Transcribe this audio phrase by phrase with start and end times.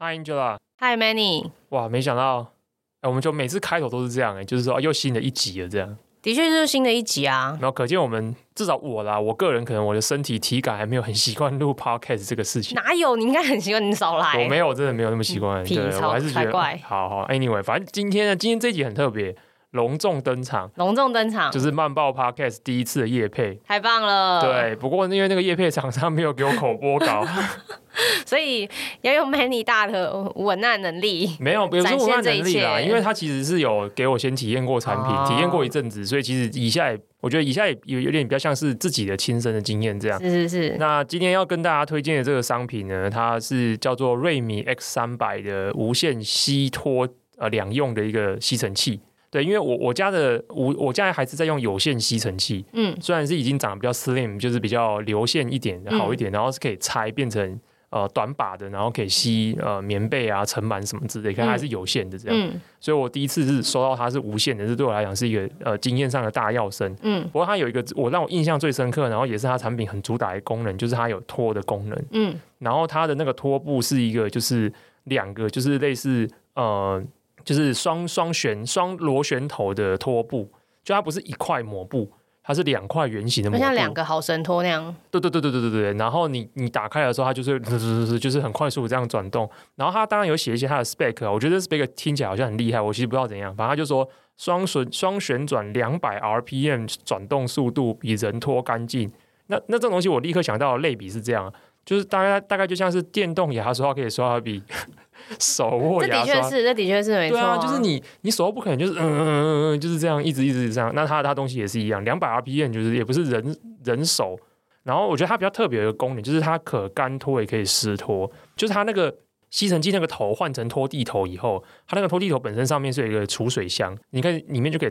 [0.00, 1.50] Hi Angela，Hi Manny。
[1.70, 2.52] 哇，没想到，
[3.00, 5.96] 哎，我们就每次开头都是这样，哎，就是说又新的一集了，这样。
[6.22, 7.58] 的确是新的一集啊。
[7.60, 12.76] 然后可见我们至少我啦，我个人可能我的身体体感还没有很习惯录 Podcast 这个事情。
[12.76, 13.16] 哪有？
[13.16, 14.40] 你应该很习惯，你少来。
[14.40, 15.64] 我没有，真的没有那么习惯。
[15.64, 16.52] 皮对，我还是觉得。
[16.52, 19.34] 怪好好，Anyway，反正今天呢，今天这一集很特别。
[19.72, 24.40] 隆重登场，隆重登场，就是慢报 Podcast 第一次的夜配，太棒了。
[24.40, 27.22] 对，不过因为那个夜配厂商没有给我口播稿，
[28.24, 28.66] 所以
[29.02, 40.18] 要用 Manny 大的文案能力，没有，不是文案能力啦，因为他其实是有给我先体验过产品，哦、体验过一阵子，所以其实以下也，我觉得以下也有有点比较像是自己的亲身的经验这样。
[40.18, 40.76] 是是是。
[40.78, 49.00] 那今天要跟大家推荐的这个商品呢，它是叫做瑞米 X 三百的无线吸脱呃两用的一个吸尘器。
[49.30, 57.60] 对，因为我我家的我我家还是在用有线吸尘器，嗯，虽然是已经长得比较 slim，就是比较流线一点好一点，嗯、然后是可以拆变成
[57.90, 62.38] 呃短把的，然后可以吸呃棉被啊、尘螨什么之类，可还是有线的这样。
[62.38, 66.96] 嗯、所以我第一次是收到它是无线的，这对我来讲是一个呃经验上的大跃升。
[67.02, 72.04] 嗯，不过它有一个我让我印象最深刻，然后也是它产品很主打的功能，就是它有拖的功能。
[72.12, 74.72] 嗯，然后它的那个拖布是一个就是
[75.04, 77.04] 两个就是类似呃。
[77.48, 80.52] 就是双双旋双螺旋头的拖布，
[80.84, 84.94] 就它不是一块抹布，它是两块圆形的抹布，像两个毫升拖那样。
[85.10, 85.94] 对对对对对对对。
[85.94, 87.58] 然后你你打开的时候，它就是
[88.20, 89.48] 就是很快速这样转动。
[89.76, 93.56] 然后它当然有写一些它的 spec，我觉得 spec 听起来好像很厉害，我其实不知道怎样。
[93.56, 99.10] 反正他就说双旋双旋转两百 RPM 转动速度比人拖干净。
[99.46, 101.50] 那那这种东西我立刻想到的类比是这样，
[101.88, 104.62] 就是大概大概就像是电动牙刷可以刷的比。
[105.40, 107.38] 手握牙刷，这的确是，这的确是没错。
[107.38, 110.92] 对啊，就是你，你手不可能就是嗯嗯嗯嗯，就是这样一直一直这样。
[110.94, 114.38] 那它它东西也是一样，两百 RPM 就是也不是人人手。
[114.84, 118.30] 然后我觉得它比较特别的一个功能，就是它可干拖也可以湿拖。
[118.54, 119.14] 就是它那个
[119.50, 124.90] 吸尘器那个头换成拖地头以后，它那个拖地头本身上面是有一个储水箱，你看里面就可以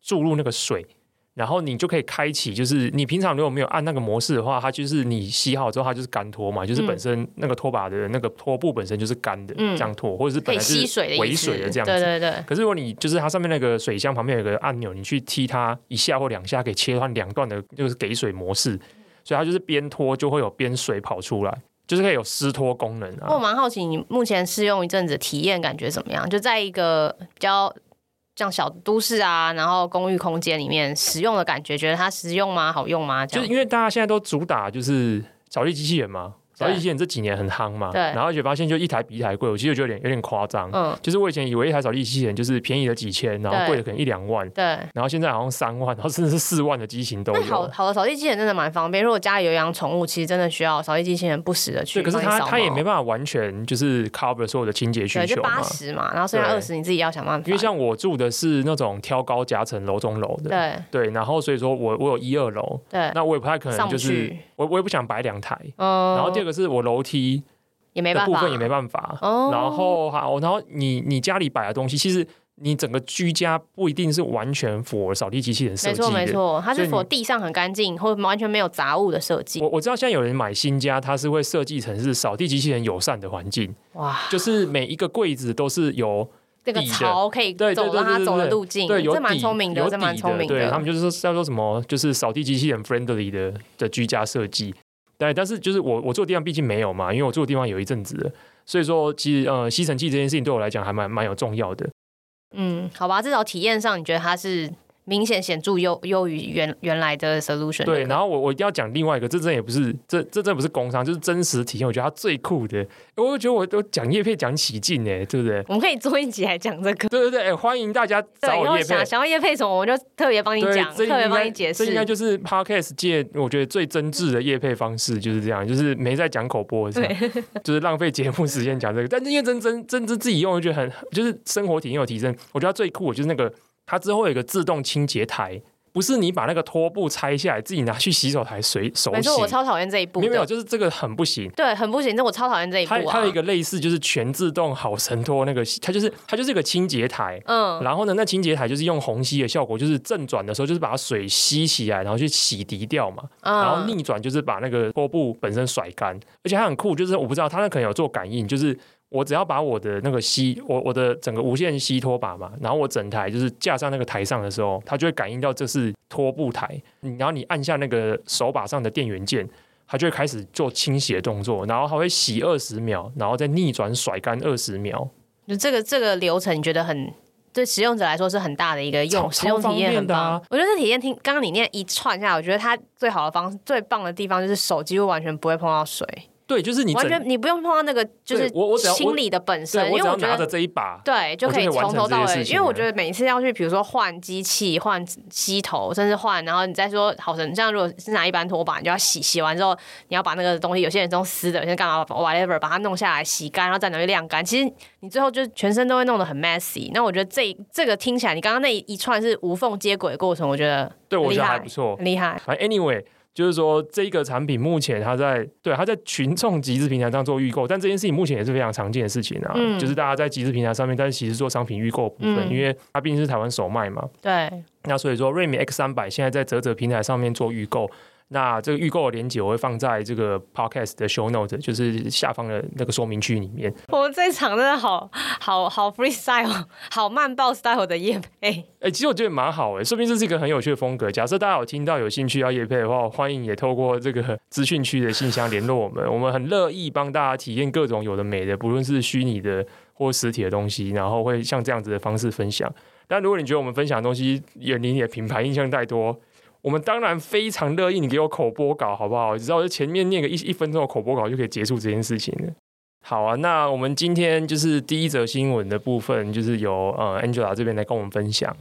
[0.00, 0.84] 注入那个水。
[1.36, 10.80] 然后你就可以开启，就是你平常如果没有按那个模式的话，它就是你洗好之后，它就是干拖嘛，就是本身那个拖把的那个拖布本身就是干的，这样拖，或者是本来是
[11.18, 11.92] 围水的这样子。
[11.92, 12.42] 对对对。
[12.46, 18.80] 可是如果你就是它上面那个水箱旁边有个按钮，你去踢它一下或两下，可以切换两段的，就是给水模式，
[19.22, 21.54] 所以它就是边拖就会有边水跑出来，
[21.86, 23.28] 就是可以有湿拖功能啊。
[23.28, 26.26] 我蛮好奇，你目前试用一阵子体验感觉怎么样？
[26.30, 27.70] 就在一个比较。
[28.36, 32.70] 像小都市啊，然后公寓空间里面使用的感觉，觉得它实用吗？
[32.72, 33.26] 好用吗？
[33.26, 36.34] 就是因为大家现在都主打就是扫地机器人嘛。
[36.56, 40.70] 扫地机器人这几年很夯嘛，对，然后就发现就一台比一台贵，我其实觉得有点有点夸张。
[40.72, 47.42] 嗯，就是我以前以为一台扫地机器人就是便宜了几千，然后贵的可能一两万，对，然后现在好像三万，然后甚至是四万的机型都有。
[47.42, 52.00] 好好的扫地机器人真的蛮方便，如果家里有养宠物，其实真的需要扫地机器人不时的去。
[52.00, 57.46] 对，可是它它也没办法完全就是 cover 所有的清洁需求嘛，就八十嘛，然后剩下二十你自己要想办法。
[57.46, 67.42] 因为像我住的是那种挑高夹层楼中楼的，对对，然后所以说我我有一二楼，对，那我也不太可能就是我我也不想摆两台，嗯，然后第二个是我楼梯。
[67.92, 69.16] 也没办法，部分也没办法。
[69.22, 76.10] 哦、然后好，然后你你家里摆的东西，其实你整个居家不一定是完全符合扫地机器人设计的。
[76.10, 79.62] 没错没错，它是符合地上很干净或完全没有杂物的设计。
[79.62, 83.74] 我我知道现在有人买新家，它是会设计成是扫地机器人友善的环境。
[83.94, 86.28] 哇，就是每一个柜子都是有
[86.66, 88.88] 这个槽可以走让它走的路径。
[88.88, 90.54] 对，这蛮聪明的，这蛮聪明的。
[90.54, 94.74] 对，他们就是说叫做什么，就是扫地机器人 friendly 的的居家设计。
[95.16, 98.30] 对，但是就是我我住的地方毕竟没有嘛，因为我住的地方有一阵子了，
[98.66, 101.88] 所以说其实呃吸尘器这件事情对我来讲还蛮蛮有重要的。
[102.56, 104.68] 嗯，好吧，至少体验上你觉得它是。
[105.06, 107.84] 明显显著优优于原原来的 solution。
[107.84, 111.86] 对，然后我我一定要讲另外一个，这真也不是这这真不是工商，就是真实体验。
[111.86, 112.86] 我觉得它最酷的，
[113.16, 115.64] 我就觉得我都讲叶配讲起劲哎，对不对？
[115.68, 117.08] 我们可以做一集来讲这个。
[117.08, 118.84] 对对对，欢迎大家找我业配。
[118.84, 121.84] 想想要叶配什么，我就特别帮你讲，特别帮你解释。
[121.84, 127.16] 这应该就是 podcast 界我觉得最真挚的叶配方式，就是这样，就是没在讲口播，对，
[127.62, 129.08] 就是浪费节目时间讲这个。
[129.08, 132.34] 但是因为真真真真自己用，我觉得很就是生活体验有提升。
[132.52, 133.52] 我觉得最酷的就是那个
[133.86, 135.62] 它之后有一个自动清洁台。
[135.92, 139.16] 不是你把那个拖布拆下来，自己拿去洗手台水手洗。
[139.16, 140.20] 没错，我超讨厌这一步。
[140.20, 141.50] 没有，没有，就是这个很不行。
[141.56, 142.14] 对，很不行。
[142.14, 143.00] 那我超讨厌这一步啊。
[143.06, 147.40] 它它有一个类似就是全自动好神拖那个，它就是它就是一个清洁台。
[147.46, 147.82] 嗯。
[147.82, 153.22] 然后呢，那清洁台就是用虹吸的效果，就是正转的时候就是把水吸起来，然后去洗涤掉嘛。
[153.40, 153.58] 嗯。
[153.62, 158.78] 然后逆转就是把那个拖布本身甩干，而且它很酷，就是我不知道它那可能有做感应，就是。
[159.08, 166.80] 我只要把我的那个吸，我我的整个无线吸拖把嘛，然后我整台就是架上那个台上的时候，它就会感应到这是拖布台。
[167.18, 169.48] 然后你按下那个手把上的电源键，
[169.86, 175.08] 它就会开始做清洗的动作，然后它会洗二十秒，然后再逆转甩干二十秒。
[175.46, 177.12] 就这个这个流程，你觉得很
[177.52, 180.32] 对使用者来说是很大的一个用使用体验很棒。
[180.32, 186.04] 啊、我觉得这体验听刚刚你念一串下来，我觉得它最好的方式最棒的地方就是手几乎完全不会碰到水。
[186.46, 192.42] 对，就是你完全你不用碰到那个，就是我我清理的本身，因为我拿着这一把，对，就可以从头到尾。
[192.44, 199.76] 因为我觉得每一次要去，比如说换机器、换吸头，甚至换，然后你再说好像这样，如果是拿一般拖把，你就要洗，洗完之后
[200.06, 204.44] 你要把那个东西，有些人用湿的，有些人干嘛，whatever，把它弄下来洗干，然后再拿去晾干。
[204.44, 206.92] 其实你最后就全身都会弄得很 messy。
[206.94, 212.40] 那我觉得这这个听起来，你刚刚那一串是无缝接轨的过程，我觉得对我觉得还不错，厉害。
[212.46, 213.02] 反正 anyway。
[213.36, 219.52] 就是说，这个产品目前它在对它在群众集资平台上做预购，但这件事情目前也是非常常见的事情啊。
[219.54, 224.02] 嗯，就是大家在集资平台上面，但是其实做商品预购部分，嗯、因为它毕竟是台湾首卖嘛。
[224.22, 224.50] 对。
[224.84, 227.90] 那所以说，瑞米 X 三百现在在泽泽平台上面做预购。
[228.28, 233.72] 那这个预购的链接我会放在这个 podcast 的 show note，就是下方的那个说明区里面。
[233.88, 238.50] 我们这一场真的好好好 freestyle，好慢爆 style 的夜配。
[238.50, 241.10] 哎、欸，其实我觉得蛮好哎，说明这是一个很有趣的风格。
[241.10, 252.68] 假设大家有听到有兴趣要夜配的话，欢迎也透过这个资讯区的信箱联络我们， 我们很乐意帮大家体验各种有的没的，不论是虚拟的或实体的东西，然后会像这样子的方式分享。
[253.06, 256.18] 但如果你觉得我们分享的东西远离你的品牌印象太多，
[256.66, 259.38] 我们当然非常乐意，你给我口播稿好不好？
[259.38, 262.52] 只要就前面念个一一分钟的口播稿就可以结束这件事情了。
[263.04, 268.56] 好啊，那我们今天就是第一则新闻的部分，就是由呃 Angela 这边来跟我们分享。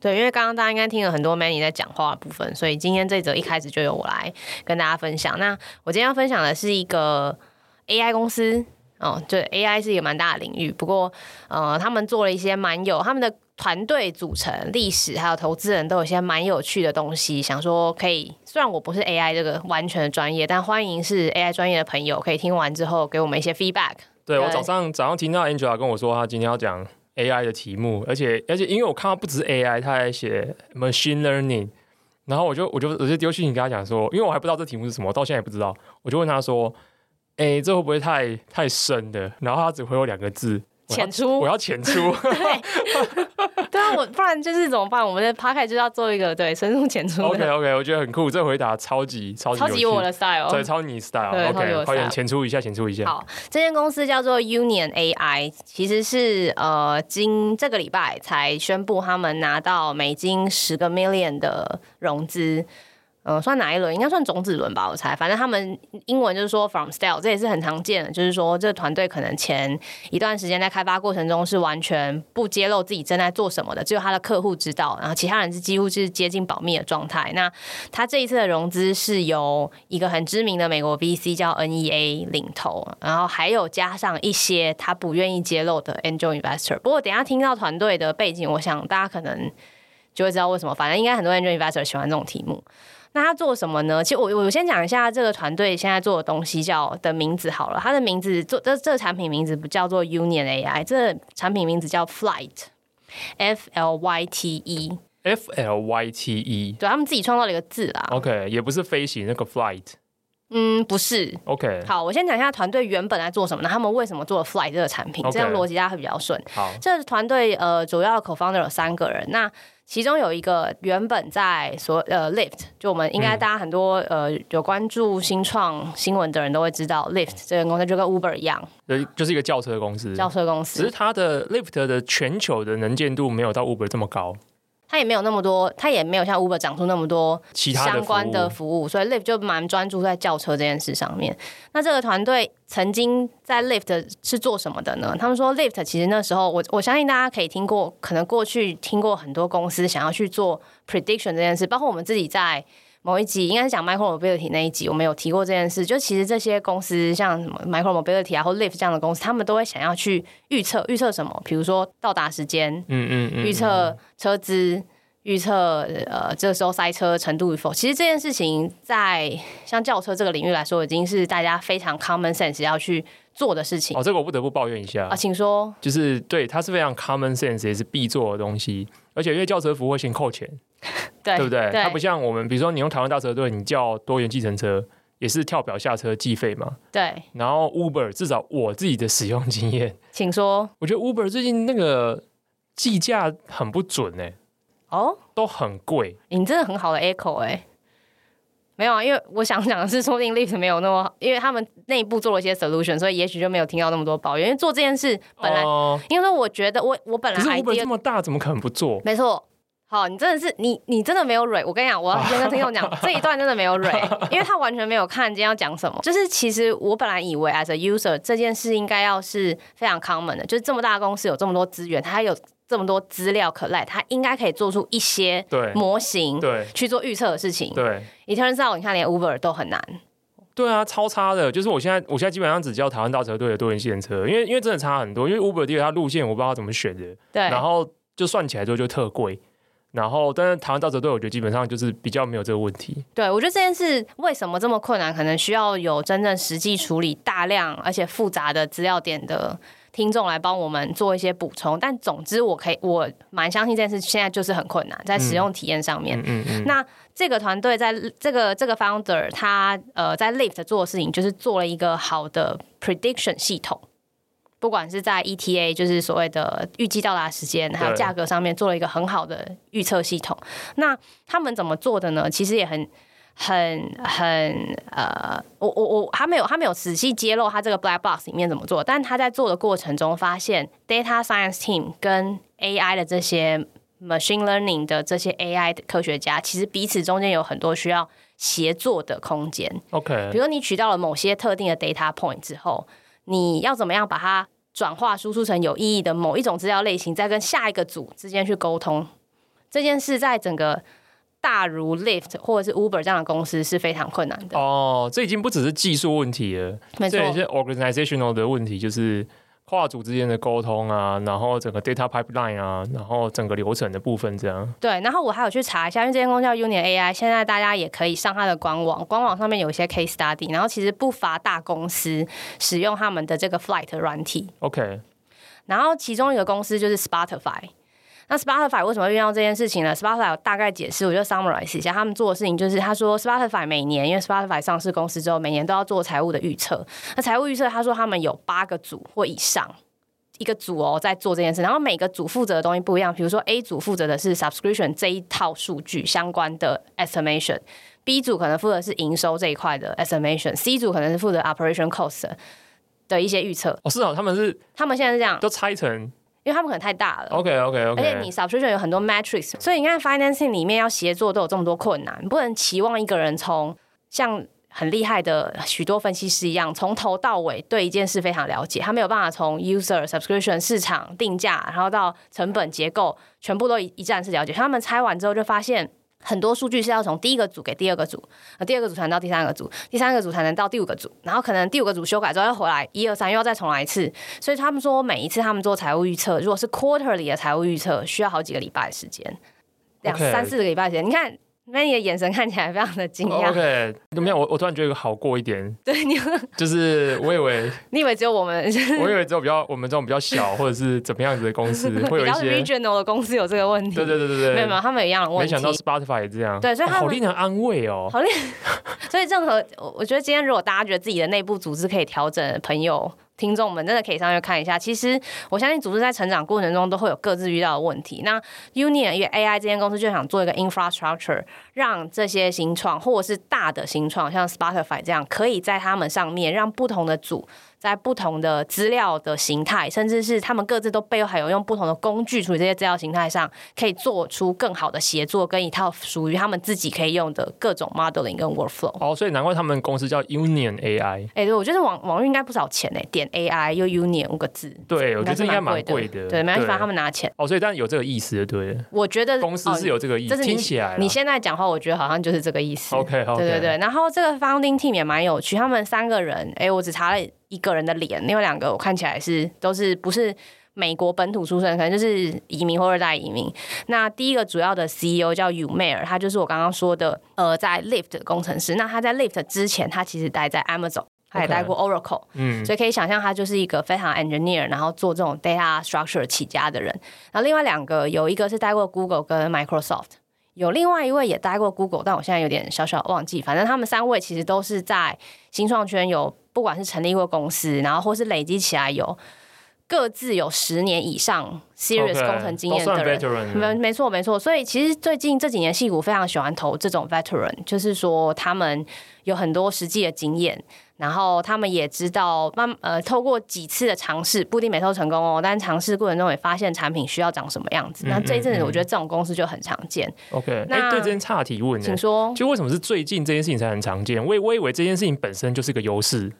[0.00, 5.38] 对，因为刚刚大家应该听了很多 Manny 在讲话的部分，所以今天这则一开始就由我来跟大家分享。
[5.38, 7.38] 那我今天要分享的是一个
[7.86, 8.64] AI 公司
[8.98, 11.12] 哦，对，AI 是一个蛮大的领域，不过
[11.46, 13.32] 呃，他们做了一些蛮有他们的。
[13.58, 18.32] 团队组成、历史还有投资人都有些蛮有趣的东西，想说可以。
[18.44, 23.94] 虽然我不是 AI 这个完全的专业，但欢迎是 AI 专业的朋友可以听完之后给我们一些 feedback。
[24.24, 31.68] 对，我早上早上听到 Angela 跟我说，他今天要讲 AI 的题目，而且而且因为我看到不只是 AI，他还写 machine learning，
[32.26, 36.72] 然后我就我就我就丢信息跟他讲说，因为我还不知道这题目是什么，我到现在也不知道，我就问他说，
[37.38, 39.32] 哎、欸，这会不会太太深的？
[39.40, 40.62] 然后他只回我两个字。
[40.88, 41.92] 浅出，我要浅出。
[41.92, 42.60] 对，
[43.70, 45.06] 对啊，我不然就是怎么办？
[45.06, 47.22] 我们的 podcast 就要做一个对深入浅出。
[47.22, 51.28] OK OK，我觉得很酷，这回答超级超级超级我的 style，对，超你 style。
[51.50, 53.04] OK，快点浅出一下，浅出一下。
[53.04, 62.64] 好，这间公司叫做 Union AI，其实是呃，今这个礼拜才宣布他们拿到美金十个 million 的融资。
[63.28, 63.94] 呃，算哪一轮？
[63.94, 65.14] 应该算种子轮吧，我猜。
[65.14, 68.10] 反正他们英文就是说 from style”，这也是很常见的。
[68.10, 69.78] 就是说，这个团队可能前
[70.08, 77.30] 一段时间在开发过程中是完全不揭露自己正在做什么的，只有他的客户知道，然后其他人是几乎是接近保密的状态。
[77.34, 77.52] 那
[77.92, 86.78] 他这一次的融资是由一个很知名的美国 VC 叫 NEA 领投，然后还有加上一些他不愿意揭露的 Angel Investor。
[86.78, 89.52] 不过等一下听到团队的背景，我想大家可能
[90.14, 90.74] 就会知道为什么。
[90.74, 92.64] 反正应该很多 Angel Investor 喜欢这种题目。
[93.12, 94.04] 那他做什么呢？
[94.04, 97.80] 其实我我先讲一下这个团队现在做的东西叫的名字好了。
[97.82, 108.06] 它的名字做这这个产品名字不叫做 Union AI，这个产品名字叫 Flyte，F L Y T E，F L Y T E，对，他们自己创造了一个字啦。
[108.10, 109.94] OK，也不是飞行那个 flight，
[110.50, 111.34] 嗯，不是。
[111.46, 116.38] OK，好，我先讲一下团队原本在做什么，那他们为什么做了 Flyte 这个产品，这样逻辑大家会比较顺。
[116.54, 119.50] 好，这个团队呃主要的 co-founder 有三个人，那。
[119.88, 130.14] 其中有一个原本在所呃，Lift，就我们应该大家很多、嗯、呃有关注新创新闻的人都会知道，Lift 这个公司就跟 Uber 一样，对，就是一个轿车公司。
[130.14, 134.36] 轿车公司，只是它的 Lift 的全球的能见度没有到 Uber 这么高。
[134.88, 141.36] 它也没有那么多，它也没有像 Uber 长出那么多其他相关的服务，所以 Lyft 就蛮专注在轿车这件事上面。
[141.72, 145.14] 那这个团队曾经在 Lyft 是做什么的呢？
[145.18, 152.64] 他们说 Lyft 其实那时候，我我相信大家可以听过，可能过去听过很多公司想要去做 prediction 这件事，包括我们自己在。
[153.02, 155.86] 某一集应该是讲 Micro Mobility 那一集，我们有提过这件事。
[155.86, 161.42] 就其实这些公司，像什么 Micro Mobility 啊，或 Lift 这样的公司，他们都会想要去预测，预测什么？
[161.44, 164.82] 比如说到达时间，嗯嗯嗯，预测车资，
[165.22, 167.72] 预测呃这个时候塞车程度与否。
[167.72, 173.04] 其实这件事情在像轿车这个领域来说，已经是大家非常 common sense 要去
[173.38, 173.96] 做的事情。
[173.96, 175.72] 哦，这个我不得不抱怨一下啊，请说。
[175.80, 178.88] 就是对，它是非常 common sense，也是必做的东西。
[179.14, 180.50] 而且因为轿车服务会先扣钱。
[181.22, 181.70] 对，对不对？
[181.70, 184.84] 对，它不像我们，比如说你用台湾大车队，你叫多元计程车
[185.20, 186.76] 也是跳表下车计费嘛。
[186.90, 187.22] 对。
[187.34, 190.68] 然后 Uber 至少我自己的使用经验，请说。
[190.80, 192.24] 我觉得 Uber 最近那个
[192.74, 194.34] 计价很不准哎。
[194.88, 195.16] 哦。
[195.32, 196.16] 都很贵。
[196.30, 197.64] 你真的很好的 echo 哎。
[198.78, 204.46] 没有啊，因为我想讲的是，说不定 Lift 没有那么好，因为他们内部做了一些 solution，所以也许就没有听到那么多抱怨。
[204.46, 209.02] 因为做这件事本来，呃、因为说我觉得我我本来可是 Uber 这么大，怎么可能不做？
[209.04, 209.44] 没错。
[209.90, 211.64] 好，你真的是你，你真的没有蕊。
[211.64, 213.90] 我跟你讲，我要 先跟听众讲这一段真的没有蕊，
[214.30, 215.98] 因为他完全没有看今天要讲什么。
[216.02, 222.36] 就是其实我本来以为 as a user 这件事应该要是非常 common 的，就是这么大的公司有这么多资源，它有
[222.68, 225.44] 这么多资料可赖，他应该可以做出一些
[225.74, 227.72] 模型，对，去做预测的事情。
[227.74, 229.82] 对，It turns out 你看连 Uber 都很难。
[230.54, 231.50] 对啊，超差的。
[231.50, 235.28] 就是我现在，我现在基本上只叫台湾大车队的多元线车，因为因为真的差很多。
[235.28, 239.40] 因为 Uber 第一个它路线我不知道怎么选的，对，然后就算起来之后就特贵。
[239.90, 243.02] 然后，但是台湾大车队，我觉得基本上就是比较没有这个问题。
[243.14, 249.58] 对，我觉得这件事为什么这么困难，可能需要有真正实际处理大量而且复杂的资料点的
[249.92, 251.78] 听众来帮我们做一些补充。
[251.78, 256.18] 但总之，我可以，我蛮相信这件事现在就是很困难，在使用体验上面。
[256.20, 256.64] 嗯嗯，嗯。
[256.64, 263.80] 那这个团队在这个这个 founder 他呃在 Lyft 做的事情，就是做了一个好的 prediction 系统。
[264.60, 270.36] 不管是在 ETA，就是所谓的预计到达时间，还有价格上面做了一个很好的预测系统。
[270.74, 272.28] 那他们怎么做的呢？
[272.28, 272.88] 其实也很、
[273.38, 278.82] 很、很呃，我、我、我，他没有，他没有仔细揭露他这个 black box 里面怎么做。
[278.82, 283.64] 但他在做的过程中发现，data science team 跟 AI 的这些
[284.02, 289.80] machine learning 的这些 AI 的科学家，其实彼此中间有很多需要协作的空间。
[289.90, 292.86] OK，比如你取到了某些特定的 data point 之后。
[293.30, 299.06] 你要怎么样把它转化输出成有意义的某一种资料类型，再跟下一个组之间去沟通？
[299.70, 300.82] 这件事在整个
[301.40, 304.58] 大如 Lyft 或者是 Uber 这样的公司是非常困难的。
[304.58, 309.26] 哦，这已经不只是技术问题了，没错，这也是 organizational 的问题，就是。
[309.70, 314.66] 跨组之间的沟通啊，然后整个 data pipeline 啊，然后整个流程的部分这样。
[314.80, 322.26] 对，然后我还有去查一下，因为这间公司叫 Union AI，现在大家也可以上它的官网，官网上面有一些 case study，然后其实不乏大公司
[322.58, 324.48] 使用他们的这个 flight 软体。
[324.60, 325.02] OK，
[325.66, 327.68] 然后其中一个公司就是 Spotify。
[328.28, 336.86] 那 Spotify 为什么会遇到这件事情呢？Spotify 有大概解释，我就 summarize 一下他们做的事情，就是他说 Spotify 每年因为 Spotify 上市公司之后，每年都要做财务的预测。
[337.16, 339.74] 那财务预测，他说他们有八个组或以上
[340.36, 343.14] 一个组哦在做这件事，然后每个组负责的东西不一样。
[343.14, 352.30] 比如说 A 组负责的是 subscription 这一套数据相关的 estimation，B 组可能负责是营收这一块的 estimation，C 组可能是负责 operation cost
[353.08, 353.78] 的一些预测。
[353.82, 356.12] 哦，是哦，他们是他们现在是这样，都拆成。
[356.48, 363.76] 因为他们可能太大了，OK OK OK，而且你 subscription 有很多 matrix，所以你看 financing 里面要协作都有这么多困难，不能期望一个人从
[364.08, 374.54] 像很厉害的许多分析师一样，从头到尾对一件事非常了解，他没有办法从 user subscription 市场定价，然后到成本结构全部都一一站式了解。
[374.54, 375.90] 他们拆完之后就发现。
[376.22, 378.22] 很多数据是要从第一个组给第二个组，
[378.58, 384.12] 呃，第二个组才能到第三个组，第三个组才能到第五个组，然后可能第五个组修改之后要回来，一二三又要再重来一次。
[384.40, 389.38] 所以他们说，每一次他们做财务预测，如果是 quarterly 的财务预测，需要好几个礼拜的时间，
[390.02, 391.04] 两三四个礼拜时间。
[391.04, 391.38] 你看。
[391.70, 393.50] 那你的眼神看起来非常的惊讶。
[393.50, 394.38] OK，怎么样？
[394.38, 395.74] 我我突然觉得好过一点。
[395.84, 396.18] 对，你
[396.56, 398.64] 就是我以为 你以为只有我们，
[399.00, 403.96] 我以为只有比较我们这种比较小或者是怎么样子的公司会有一些 regional 的公司有这个问题。
[403.96, 405.54] 对对对对对，没有没有，他们有一样的问题。
[405.54, 406.60] 没想到 Spotify 也这样。
[406.60, 408.08] 对，所以他们、哦、好令人安慰哦。
[408.10, 408.30] 好令，
[409.10, 409.64] 所以任何
[409.96, 413.10] 我觉得今天如果大家觉得自己的内部组织可以调整朋友。
[413.38, 414.78] 听众们真的可以上去看一下。
[414.78, 415.18] 其实
[415.48, 418.20] 我相信组织在成长过程中都会有各自遇到的问题。
[418.22, 418.38] 那
[418.74, 421.42] Union 与 AI 这间公司就想做一个 infrastructure，
[421.72, 427.48] 让这些新创或者是大的新创，像 Spotify 这样，可以在他们上面让不同的组。
[427.78, 438.92] 在不同的资料的形态，甚至是他们各自都背后还有用不同的工具处理这些资料形态上，可以做出更好的协作跟一套属于他们自己可以用的各种 modeling 跟 workflow。
[439.00, 441.02] 哦，所以难怪他们公司叫 Union AI。
[441.02, 444.74] 哎、欸，对，我觉得网网域应该不少钱呢，点 AI 又 Union 五个字。
[444.88, 446.28] 对，我觉得这应该蛮贵的。
[446.28, 447.32] 对，没关系，反正他们拿钱。
[447.36, 448.76] 哦，所以但有这个意思，对。
[448.90, 452.96] 我觉得公司是有这个意思，哦、听起来你现在讲话，我觉得好像就是这个意思。
[452.96, 453.36] OK，, okay.
[453.36, 453.78] 对对对。
[453.78, 457.28] 然后这个 founding team 也蛮有趣，他们三个人，哎，我只查了。
[457.48, 460.34] 一个人的脸，另外两个我看起来是都是不是
[460.74, 463.52] 美国本土出生，可能就是移民或二代移民。
[463.86, 468.74] 那第一个主要的 CEO 叫 Umair，他就是我刚刚说的，呃，在 Lyft 的工程师。
[468.76, 476.88] 那他在 Lyft 之前，他其实待在 Amazon，他也待过 Oracle，嗯，所以可以想象他就是一个非常 engineer，然后做这种 data structure 起家的人。
[477.32, 480.18] 然后另外两个有一个是待过 Google 跟 Microsoft，
[480.58, 483.40] 有另外一位也待过 Google，但我现在有点小小忘记。
[483.40, 485.16] 反正他们三位其实都是在
[485.50, 486.36] 新创圈有。
[486.50, 489.16] 不管是成立过公司，然后或是累积起来有
[489.86, 494.36] 各自有十年以上 serious 工程经验的人，没没错没错。
[494.36, 498.84] 所以其实最近这几年，戏谷非常喜欢投这种 veteran，就是说他们
[499.22, 500.64] 有很多实际的经验。
[500.98, 505.40] 然后他们也知道，慢呃，透过几次的尝试，不一定每次都成功哦。
[505.40, 508.04] 但是尝试过程中也发现产品需要长什么样子。
[508.04, 510.12] 嗯、那这一阵子，我觉得这种公司就很常见。
[510.32, 514.20] OK，那对这件差提问，请说，就为什么是最近这件事情才很常见？
[514.22, 516.32] 我我以为这件事情本身就是个优势。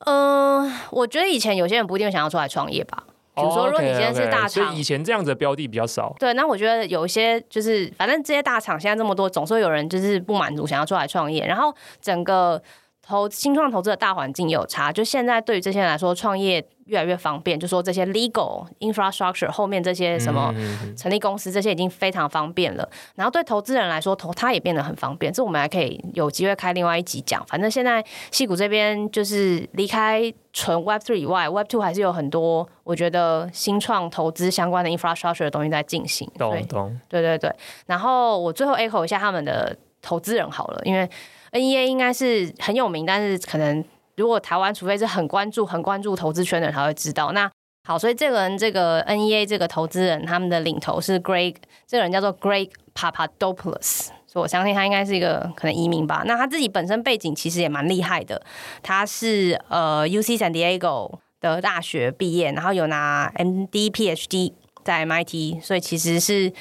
[0.00, 3.04] 嗯、呃，我觉得以前有些人不一定想要出来创业吧。
[3.34, 6.14] 比如说，如果你今天是大厂，所以以前这样子的标的比较少。
[6.18, 12.62] 对，那我觉得有一些就是，反正这些大厂现在这么多，总是会有人就是不满足，想要出来创业，然后整个。
[13.04, 17.58] 投新创投资的大环境也有差，就现在对于这些人来说，创业越来越方便。
[17.58, 20.54] 就说这些 legal infrastructure 后面这些什么
[20.96, 22.88] 成立公司，这些已经非常方便了。
[23.16, 25.32] 然后对投资人来说，投他也变得很方便。
[25.32, 27.44] 这我们还可以有机会开另外一集讲。
[27.46, 36.30] 反正现在戏谷这边就是离开纯 Web Three 以外，Web Two 还是有很多我觉得新创投资相关的 infrastructure 的东西在进行。
[36.38, 37.00] 懂懂。
[37.08, 37.52] 对对对。
[37.86, 41.10] 然后我最后 echo 一下他们的投资人好了，因为。
[41.52, 43.84] NEA 应该是很有名，但是可能
[44.16, 47.32] 如果台湾，除非是很关注、很关注投资圈的人才会知道。
[47.32, 47.50] 那
[47.84, 51.56] 好，所以这个人，这个 NEA 这个投资人，他们的领头是 Greg，
[51.86, 56.22] 这个人叫做 Greg Papadopoulos，所以我相信他应该是一个可能移民吧。
[56.24, 58.42] 那他自己本身背景其实也蛮厉害的，
[58.82, 64.54] 他是呃 UC San Diego 的大学毕业，然后有拿 MD PhD
[64.84, 66.52] 在 MIT，所以其实是。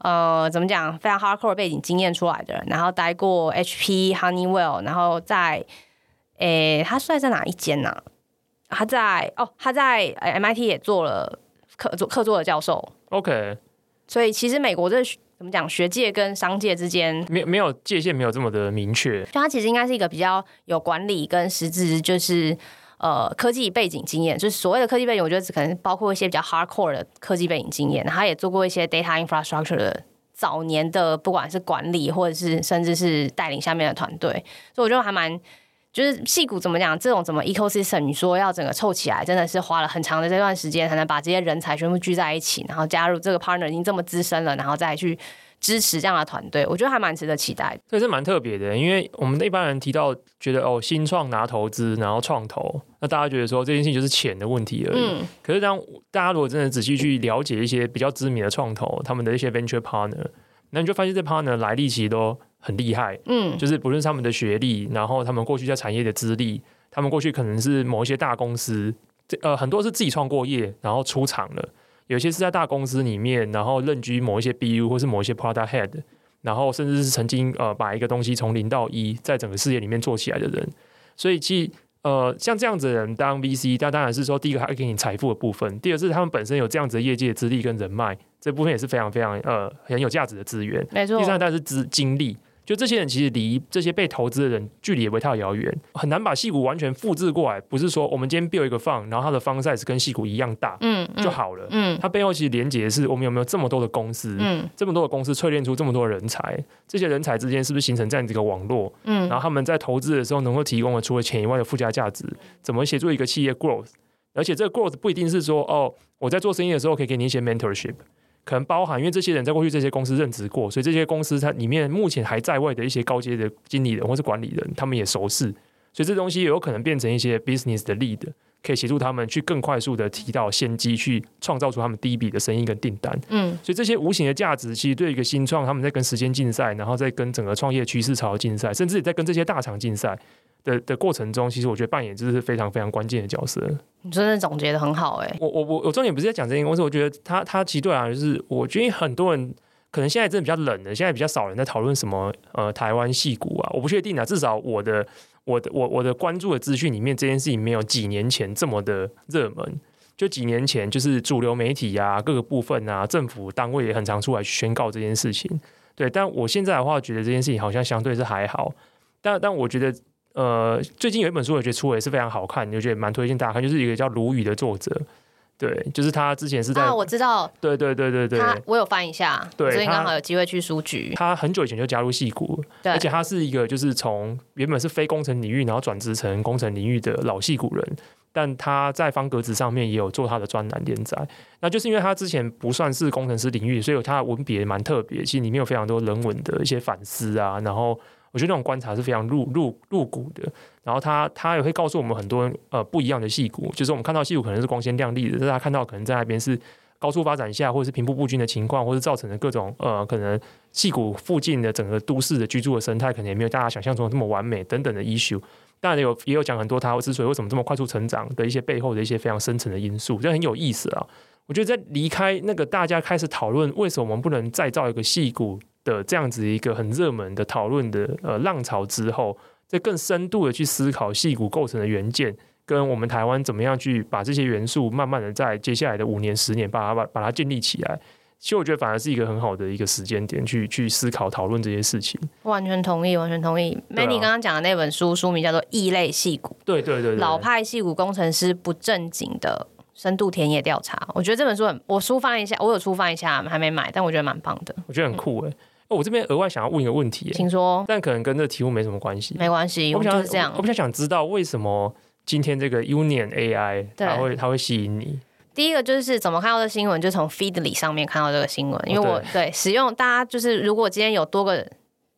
[0.00, 0.98] 呃，怎么讲？
[0.98, 5.64] 非常 hardcore 背景经验出来的人，然后待过 HP、Honeywell，然后在，
[6.38, 8.02] 诶，他算在哪一间呢、啊？
[8.70, 11.38] 他在哦，他在 MIT 也做了
[11.76, 12.92] 客座客座的教授。
[13.10, 13.58] OK，
[14.06, 15.04] 所以其实美国这
[15.36, 15.68] 怎么讲？
[15.68, 19.22] 学界跟商界之间没没有界限，没有这么的明确。
[19.24, 22.56] 就他其实应该是一个比较有管理跟实质，就是。
[23.00, 28.04] 呃，科技背景经验，就是所谓的科技背景，我觉得只可能包括一些比较 hardcore 的科技背景经验。
[28.04, 30.04] 他也做过一些 data infrastructure 的
[30.34, 35.34] 早年的，不管是管理或者是甚至是带领下面的团队，所以我觉得还蛮，
[35.94, 45.18] 就是矽谷怎么讲，这种怎么 ecosystem，你说要整个凑起来，真的是花了很长的这段时间才能把这些人才全部聚在一起，然后加入这个 partner 已经这么资深了，然后再去。
[45.60, 47.80] 支持这样的团队，我觉得还蛮值得期待的。
[47.86, 54.98] 这是蛮特别的，因为我们一般人提到觉得哦，新创拿投资，然后创投，那大家觉得说这件事情就是钱的问题而已。
[54.98, 55.78] 嗯、可是当
[56.10, 60.26] 大家如果真的仔细去了解一些比较知名的创投，他们的一些 venture partner，
[60.70, 63.18] 那你就发现这 partner 来历其实都很厉害。
[63.26, 68.94] 嗯，就是不论是他们的学历，然后他们过去在产业的资历，他们过去可能是某一些大公司，
[69.28, 71.68] 这呃很多是自己创过业，然后出场了。
[72.10, 75.88] 有些是在大公司里面，然后任居某一些 BU 或是某一些 product head，
[76.42, 80.68] 然后甚至是曾经呃把一个东西从零到一在整个事业里面做起来的人，
[81.16, 81.70] 所以其实
[82.02, 90.84] 呃像这样子的人当 VC，他当然是说第一个他会给你财富的部分，第二是他们本身有这样子的业界资历跟人脉，这部分也是非常非常呃很有价值的资源。
[90.90, 91.16] 没错。
[91.16, 92.36] 第三当然是资精力。
[92.70, 97.60] 就这些人其实离这些被投资的人距离也不会太遥远，很难把戏股完全复制过来。
[97.62, 101.66] 不是说我们今天 build 一个 fund，然后它的 fund size 跟戏股一样大，嗯，就好了。
[101.70, 108.92] 嗯，它背后其实连接的是我们有没有这么多的公司，嗯，这么多的公司淬炼出这么多人才，这些人才之间是不是形成这样子一个网络？
[109.02, 112.24] 嗯，然后他们在投资的时候能够提供的除了钱以外的附加价值，
[112.62, 113.88] 怎么协助一个企业 growth？
[114.32, 117.94] 而且这个 growth 不一定是说哦，我在做生意的时候可以给你一些 mentorship。
[118.50, 125.44] 可能包含，因为这些人在过去这些公司任职过，所以这些公司它里面目前还在位的一些高阶的经理人或是管理人，他们也熟识，
[125.92, 128.18] 所以这东西也有可能变成一些 business 的 lead，
[128.60, 133.16] 可以协助他们去更快速的提到先机，去创造出他们第一笔的生意跟订单。
[133.28, 140.18] 嗯，所以这些无形的价值，其实对一个新创，他们在跟时间竞赛，然后再跟整个创业趋势潮竞赛，甚至也在跟这些大厂竞赛。
[140.64, 143.60] 的的过程中，其实我觉得扮演就是非常非常关键的角色。
[144.02, 145.36] 你真的总结的很好哎、欸！
[145.40, 149.54] 我我我我重点不是在讲这间公司，我觉得他他其实对啊，就是我觉得很多人
[149.90, 154.24] 可能现在真的比较冷的，现在比较少人在讨论什么呃台湾戏骨啊，我不确定啊。
[154.24, 155.06] 至少我的
[155.44, 159.80] 我的我我的关注的资讯里面，这件事情没有几年前这么的热门。
[160.16, 165.60] 就几年前，就是主流媒体啊，各个部分啊，政府单位也很常出来宣告这件事情。
[165.94, 168.72] 对，但我现在的话，觉得这件事情好像相对是还好。
[169.20, 169.94] 但但我觉得。
[170.32, 174.96] 呃，最近有一本书，我觉得出的也是非常好看，我觉得蛮推荐大家看，就是一个叫卢宇的作者，
[175.58, 181.12] 对，就是他之前是在，啊，我知道，对对对对对，他我有翻一下，对，所以刚好有机会去书局。
[181.16, 187.96] 他很久以前就加入戏骨，对，而且他是一个就是从原本是非工程领域，然后转职成工程领域的老戏骨人，
[188.32, 197.98] 但他在方格子上面也有做他的专栏连载，那就是因为他之前不算是工程师领域，所以他的文笔也蛮特别，其实里面有非常多人文的一些反思啊，然后。
[198.32, 200.42] 我觉得那种观察是非常入入入骨的。
[200.82, 206.58] 然后他他也会告诉我们很多呃不一样的矽谷，就是我们看到矽谷可能是光鲜亮丽的，但是他看到可能在那边是
[206.98, 210.38] 高速发展下，或者是平铺不均的情况，或是造成的各种呃可能
[210.72, 215.40] 矽谷附近的整个都市的居住的生态，可能也没有大家想象中的这么完美等等的 issue。
[215.80, 221.06] 当然有也有讲很多他之所以为什么这么快速成长的一些背后的一些非常深层的因素，这很有意思啊。
[221.46, 225.58] 我觉得在离开那个大家开始讨论为什么我们不能再造一个矽谷
[225.90, 237.98] 的这样子一个很热门的讨论的呃浪潮之后，再更深度的去思考戏骨构成的元件，跟我们台湾怎么样去把这些元素慢慢的在接下来的五年十年把它把把它建立起来。
[238.38, 242.18] 其实我觉得反而是一个很好的一个时间点去去思考讨论这些事情。
[242.44, 243.76] 完全同意，完全同意。
[243.90, 249.66] Manny 刚刚讲的那本书书名叫做《异类戏骨》，对对对，对，老派戏骨工程师不正经的。
[249.92, 254.74] 深度田野调查，我觉得这本书很，我书翻一下，我有书翻一下，还没买，但我觉得蛮棒的。
[254.86, 255.56] 我觉得很酷哎、欸！
[255.90, 257.84] 哦，我这边额外想要问一个问题、欸，请说。
[257.86, 259.34] 但可能跟这个题目没什么关系。
[259.36, 260.52] 没关系，我就是这样。
[260.56, 261.92] 我比较想知道为什么
[262.24, 265.18] 今天这个 Union AI 它会它会吸引你？
[265.52, 271.66] 第一个就是怎么看到这新闻，就从 Feedly 上面看到这个新闻，因为我、哦、对，对使用大家就是如果今天有多个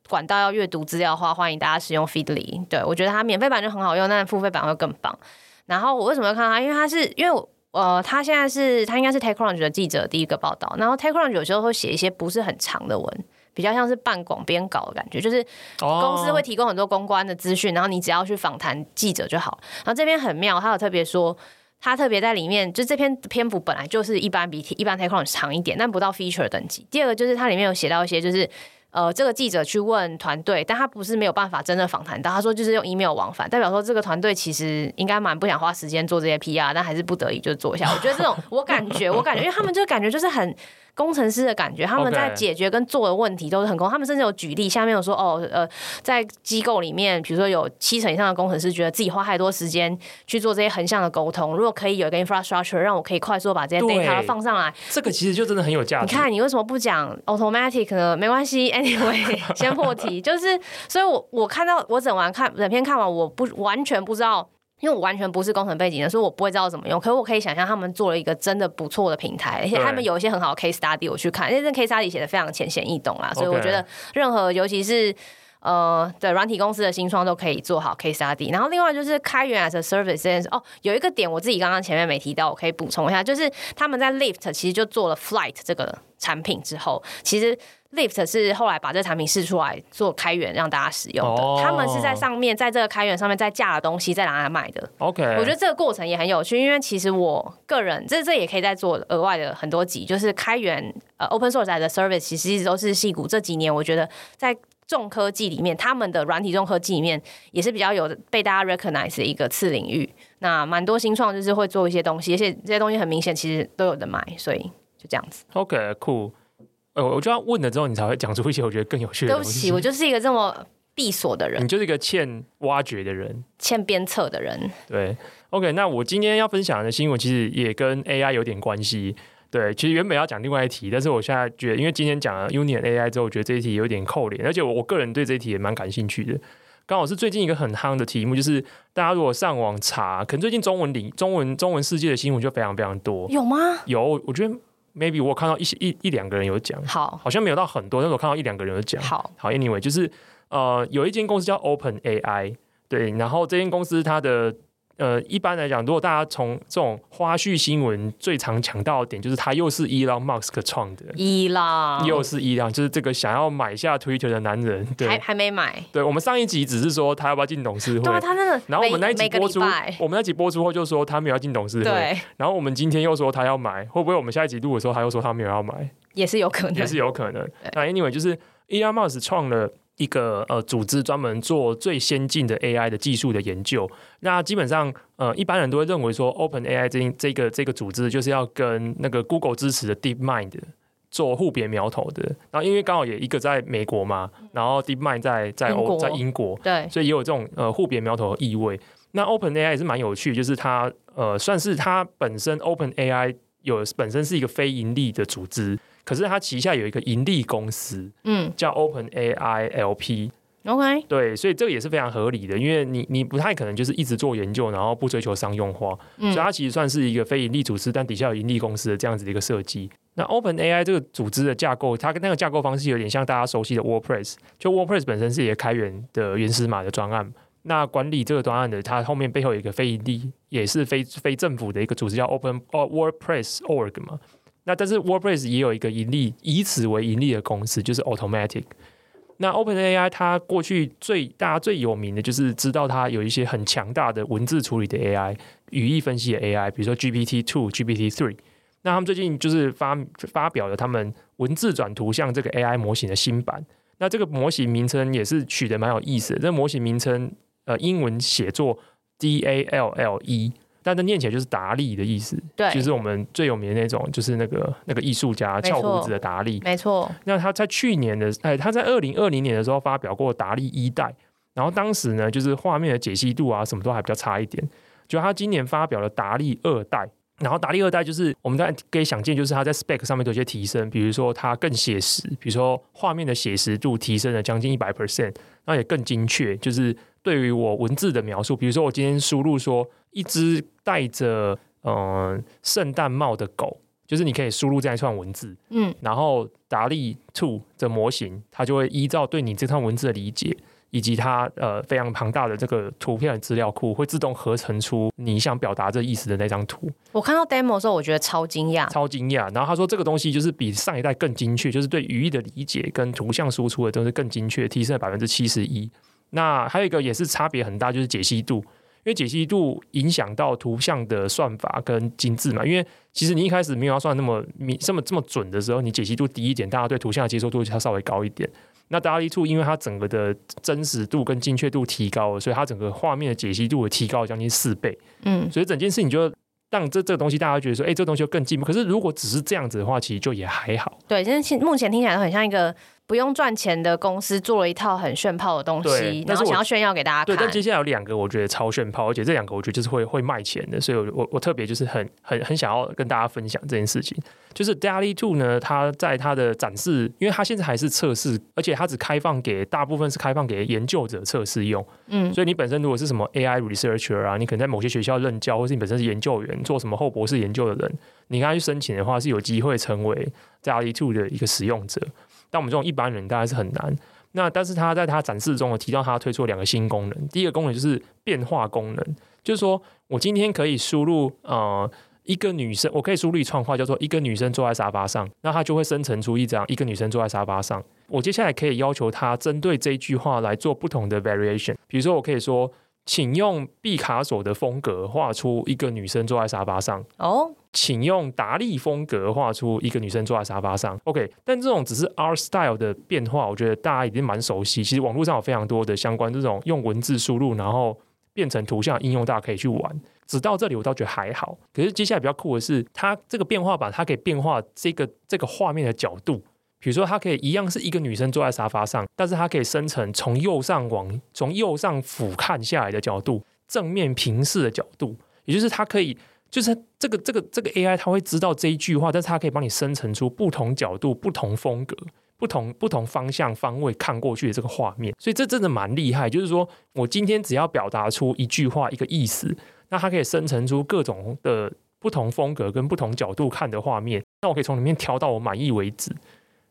[0.06, 2.66] 管道要阅读资料的话，欢迎大家使用 Feedly。
[2.68, 5.18] 对我觉得它免费版就很好用，但付费版会更棒。
[5.64, 6.60] 然后我为什么要看它？
[6.60, 7.48] 因为它是因为我。
[7.72, 15.44] 呃，他现在是他应该是 TechCrunch 的记者第一个报道，然后 TechCrunch 有时候会写一些不是很长的文，比较像是半广编稿的感觉，就是
[15.78, 19.58] 公司会提供很多公关的资讯，然后你只要去访谈记者就好。
[19.84, 21.36] 然后这边很妙，他有特别说，
[21.80, 26.86] 他特别在里面，就这篇篇幅本来就是一般比一般 TechCrunch 长一点，但不到 feature 等级。
[26.90, 28.48] 第二个就是它里面有写到一些就是。
[28.92, 32.30] 呃，这个记者去问团队，但他不是没有办法真的访谈到。
[32.30, 37.90] 他说就是用 email 往返，代表说这个团队其实应该蛮不想花时间做这些 PR，但还是不得已就做一下。
[37.90, 40.54] 我觉得这种，我感觉，我感觉，因为他们就感觉就是很。
[40.94, 43.88] 工程师的感觉，他们在解决跟做的问题都是很空。
[43.88, 45.66] 他们甚至有举例，下面有说哦，呃，
[46.02, 51.56] 在机构里面，比如说有七成以上的工程师觉得自己花太多时间去做这些横向的沟通。
[51.56, 56.06] 如果可以有一个 infrastructure，让我可以快速把这些 data 放上来，这个其实就真的很有价值。
[56.12, 58.16] 你看，你为什么不讲 automatic 呢？
[58.16, 60.20] 没关系， anyway，先破题。
[60.20, 64.48] 就是，所以我我看到我整完看整篇看完，我不完全不知道。
[64.82, 66.98] 因为我完全不是工程背景的，所以我不会知道怎么用。
[66.98, 75.14] 可是我可以想象他们做了一个真的不错的平台，而且他们有一些很好的 case study 我去看，因为这 case study 写的非常浅显易懂啦，所以我觉得任何尤其是
[75.60, 78.50] 呃对软体公司的新创都可以做好 case study。
[78.50, 87.56] 然后另外就是开源 as a service 这件事哦，有一个点我自己刚刚前面没提到，我可以补充一下，就是他们在 Lyft 其实就做了 Flight 这个产品之后，其实。
[87.92, 91.62] Lyft 是后来把这个产品试出来做开源让大家使用的，oh.
[91.62, 94.88] 他们是在上面在这个开源上面再架了东西再拿来卖的。
[94.98, 100.82] OK，我觉得这个过程也很有趣，因为其实我个人这这也可以再做额外的很多集，就是开源
[101.18, 110.10] 呃 open source 的 service 其实一直都是矽谷这几年我觉得在重科技里面，他们的软体重科技里面也是比较有被大家 recognize 的一个次领域。
[110.38, 114.58] 那蛮多新创就是会做一些东西，而且这些东西很明显其实都有的买，所以
[114.96, 115.44] 就这样子。
[115.52, 116.32] OK，cool。
[116.94, 119.50] 呃，我就要问了之后，你才会讲出一些我觉得更有趣的东西。
[119.50, 121.62] 对不起，我就是一个这么闭锁的人。
[121.64, 124.70] 你就是一个欠挖掘的人，欠鞭策的人。
[124.86, 125.16] 对
[125.50, 129.16] ，OK，那我今天要分享的新闻其实也跟 AI 有点关系。
[129.50, 136.38] 对，其实原本要讲另外一题，但是我现在觉得，因为今天讲了 Union AI 之后，我觉得这一题有点扣脸，而且我我个人对这一题也蛮感兴趣的。
[136.84, 143.30] 刚好是最近一个很夯的题目，就是大家如果上网查，可能最近中文里中文中文世界的新闻就非常非常多。
[143.30, 143.56] 有吗？
[143.86, 144.54] 有，我觉得。
[144.96, 150.10] Maybe 我看到一些一一两个人有讲，好，好像没有到很多，但是我看到一两个人有讲，好，好，anyway，就是
[150.48, 152.56] 呃，有一间公司叫 Open AI，
[152.88, 154.54] 对，然后这间公司它的。
[155.02, 165.82] 呃，一般来讲，如果大家从这种花絮新闻最常强调的点，就是他又是伊朗马斯克创的，伊朗又是伊朗，就是这个想要买下 Twitter 的男人，对，还还没买。
[165.90, 169.60] 对，我们上一集只是说他要不要进董事会，对啊，他那个，然后我们那一集播出，
[169.98, 175.90] 我们那集播出后就说他没有要进董事会，然后我们今天又说他要买，会不会我们下一集录的时候他又说他没有要买？
[176.14, 177.44] 也是有可能，也是有可能。
[177.72, 178.38] 那 anyway，就是
[178.68, 179.68] 伊朗马斯克创了。
[180.02, 183.88] 一个呃组织专门做最先进的 AI 的技术的研究。
[184.20, 190.52] 那基本上呃一般人都会认为说，Open AI 这这个这个组织就是要跟那个 Google 支持的 DeepMind
[191.10, 192.24] 做互别苗头的。
[192.50, 198.80] 然后因为刚好也一个在美国嘛，然后 DeepMind 在在欧在英国，对，所以也有这种呃互别苗头的意味。
[199.12, 205.78] 那 Open AI 也是蛮有趣，就是它呃算是它本身 Open AI 有本身是一个非盈利的组织。
[206.04, 219.90] 可是它旗下有一个盈利公司，嗯，叫 Open AI LP，OK，对，所以这个也是非常合理的，因为你你不太可能就是一直做研究，然后不追求商用化，嗯、所以它其实算是一个非盈利组织，但底下有盈利公司的这样子的一个设计。
[220.14, 227.32] 那 OpenAI 这个组织的架构，它跟那个架构方式有点像大家熟悉的 WordPress，就 WordPress 本身是一个开源的原始码的专案。
[227.62, 234.18] 那管理这个专案的，它后面背后有一个非盈利，也是非非政府的一个组织叫 Open 哦 WordPress Org 嘛。
[234.64, 238.64] 那但是 WordPress 也有一个盈利，以此为盈利的公司，就是 Automatic。
[239.38, 245.36] 那 OpenAI 它过去最大家最有名的就是知道它有一些很强大的文字处理的 AI、
[245.70, 248.36] 语义分析的 AI，比如说 GPT Two、GPT Three。
[248.82, 249.98] 那他们最近就是发
[250.32, 253.64] 发表了他们文字转图像这个 AI 模型的新版。
[253.98, 257.32] 那这个模型名称也是取得蛮有意思的，这个模型名称
[257.64, 258.78] 呃英文写作
[259.18, 260.52] DALL-E。
[260.82, 267.10] 但它念起来就是达利的意思，对，就是我们最有名的那种，就是那个那个艺术家翘胡子的达利，没错。
[267.24, 271.14] 那他在去年的，哎，他在二零二零年的时候发表过达利一代，
[271.54, 274.62] 然后当时呢，就是画面的解析度啊，什么都还比较差一点。
[275.06, 285.34] 就他今年发表了达利二代，然后达利二代就是我们在可以想见，就是他在 spec 上面都有些提升，比如说它更写实，比如说画面的写实度提升了将近一百 percent，
[285.66, 286.96] 那也更精确，就是。
[287.22, 300.56] 对于我文字的描述，比如说我今天输入说一只戴着嗯圣诞帽的狗，就是你可以输入这样一串文字，嗯，然后达利 Two 的模型，它就会依照对你这串文字的理解，
[300.90, 306.90] 以及它呃非常庞大的这个图片的资料库，会自动合成出你想表达这意思的那张图。
[307.12, 309.52] 我看到 demo 的时候，我觉得超惊讶，超惊讶。
[309.54, 315.90] 然后他说这个东西就是比上一代更精确，就是对语义的理解跟图像输出的都是更精确，提升了百分之七十一。
[316.34, 322.64] 那还有一个也是差别很大，就是解析度，因为解析度影响到图像的算法跟精致嘛。
[322.64, 328.48] 因为其实你一开始没有要算那么明这么这么准的时候，你解析度低一点，大家对图像的接受度就要稍微高一点。
[328.88, 334.98] 那 DALL-E 2因为它整个的真实度跟精确度提高了，所以它整个画面的解析度也提高了将近四倍。
[335.24, 336.32] 嗯，所以整件事情就
[336.70, 338.64] 让这这个东西大家觉得说，哎、欸，这个东西就更进步。
[338.64, 340.98] 可是如果只是这样子的话，其实就也还好。
[341.06, 342.74] 对，现在目前听起来都很像一个。
[343.12, 347.26] 不用赚钱的公司做了一套很炫炮的东西，然后想要炫耀给大家看。
[347.26, 354.16] 对，但接下来有两个我觉得超炫炮，而且这两个我觉得就是会会卖钱的，所以我我我特别就是很很很想要跟大家分享这件事情。
[354.54, 361.86] 就是 Daily Two 呢，它在它的展示，因为它现在还是测试，而且它只开放给大部分是开放给研究者测试用。
[362.06, 367.98] 嗯，所以你本身如果是什么 AI researcher 啊，你可能在某些学校任教，或是你本身是研究员，做什么后博士研究的人，
[368.28, 370.26] 你跟他去申请的话，是有机会成为
[370.62, 372.00] Daily Two 的一个使用者。
[372.52, 373.96] 但我们这种一般人大概是很难。
[374.32, 377.28] 那但是他在他展示中有提到，他推出两个新功能。
[377.28, 381.90] 第一个功能就是变化功能，就是说我今天可以输入呃
[382.24, 387.82] 一个女生，我可以输入一串话叫做一个女生坐在沙发上，那它就会生成出一张一个女生坐在沙发上。
[388.06, 392.70] 我接下来可以要求他针对这句话来做不同的 variation，比如说我可以说。
[393.04, 397.04] 请用毕卡索的风格画出一个女生坐在沙发上。
[397.18, 400.98] 哦，请用达利风格画出一个女生坐在沙发上。
[401.04, 404.84] OK，但这种只是 art style 的变化，我觉得大家已经蛮熟悉。
[404.84, 407.98] 其实网络上有非常多的相关这种用文字输入然后
[408.32, 410.00] 变成图像应用，大家可以去玩。
[410.26, 411.58] 只到这里我倒觉得还好。
[411.74, 416.42] 可是接下来比较酷的是，它这个变化版它可以变化这个这个画面的角度。
[416.82, 426.18] 比如说，它可以一样是一个女生坐在沙发上，但是它可以生成从右上往从右上俯瞰下来的角度，正面平视的角度，也就是它可以，
[426.50, 431.96] 就是这个这个这个 AI 它会知道这一句话，但是它可以帮你生成出不同角度、不同风格、
[432.36, 436.28] 不同不同方向方位看过去的这个画面，所以这真的蛮厉害。
[436.28, 439.56] 就是说我今天只要表达出一句话一个意思，
[439.90, 446.10] 那它可以生成出各种的不同风格跟不同角度看的画面，那我可以从里面挑到我满意为止。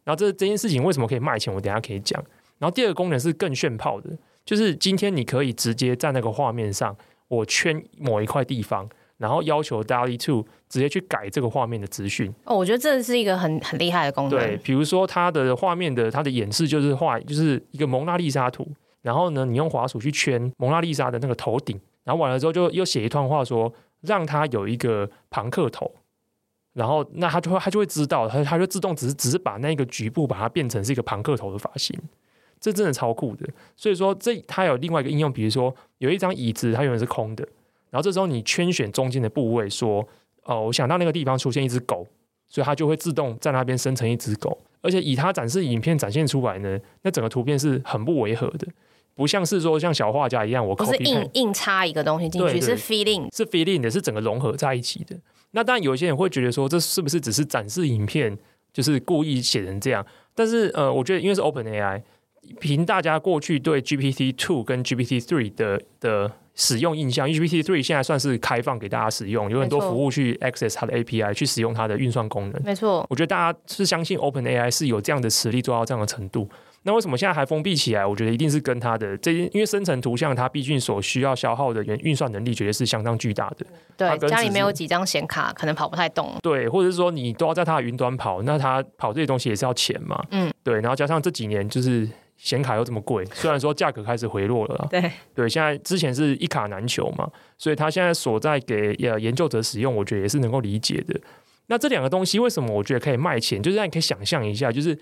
[0.03, 1.53] 然后这这件事情为什么可以卖钱？
[1.53, 2.23] 我等下可以讲。
[2.57, 4.09] 然后第二个功能是更炫炮的，
[4.45, 6.95] 就是今天你可以直接在那个画面上，
[7.27, 8.87] 我圈某一块地方，
[9.17, 12.31] 然后要求 DALL-E 2直接去改这个画面的资讯。
[12.43, 14.39] 哦，我觉得这是一个很很厉害的功能。
[14.39, 18.67] 对，比如说它的画面的它的演示就是画就是一个蒙娜丽莎图，
[19.01, 25.91] 然后呢，你用滑鼠去圈蒙娜丽莎的那个头顶，然后完了之后就又写一段话说，让它有一个庞克头。
[26.73, 31.97] 然后，那他就会，他就会知道，他他就自动只是只是把那个局部把它变成是一个庞克头的发型，
[32.61, 33.45] 这真的超酷的。
[33.75, 37.45] 所以说，这它有另外一个应用，比如说有一张椅子，它永远是空的，
[37.89, 40.07] 然后这时候你圈选中间的部位，说，
[40.43, 42.07] 哦，我想到那个地方出现一只狗，
[42.47, 48.65] 所以它就会自动在那边生成一只狗，而且以它展示影片展现出来呢，那整个图片是很不违和的。
[49.13, 55.17] 不像是说像小画家一样，我不是硬硬插一个东西进去，是 feeling，是 feeling 的，是整个融合在一起的。
[55.51, 58.37] 那当然，有一些人会觉得说，这是不是只是展示影片，
[58.73, 60.05] 就是故意写成这样？
[60.33, 62.01] 但是呃，我觉得因为是 OpenAI，
[62.59, 72.63] 凭大家过去对 GPT Two 跟 GPT Three 的的使用印象，因为 GPT Three 现在算是开放给大家使用，有很多服务去 access 它的 API 去使用它的运算功能。
[72.63, 76.47] 没错，我觉得大家是相信 OpenAI 是有这样的实力做到这样的程度。
[76.83, 78.03] 那为什么现在还封闭起来？
[78.03, 83.65] 我觉得一定是跟它的这，因为生成图像它毕竟所需要消耗的原运算能力，绝对是相当巨大的。
[83.95, 86.35] 对，家里没有几张显卡，可能跑不太动。
[86.41, 90.19] 对，或者是说你都要在它的云端跑，那它跑这些东西也是要钱嘛。
[90.31, 90.73] 嗯，对。
[90.81, 94.87] 然后加上这几年就是显卡又这么贵，虽然说价格开始回落了。
[94.89, 101.21] 对对，现在之前是一卡难求嘛，所以它现在所在给呃研究者使用，我觉得也是能够理解的。
[101.67, 103.61] 那这两个东西为什么我觉得可以卖钱？
[103.61, 104.97] 就是让你可以想象一下，就是。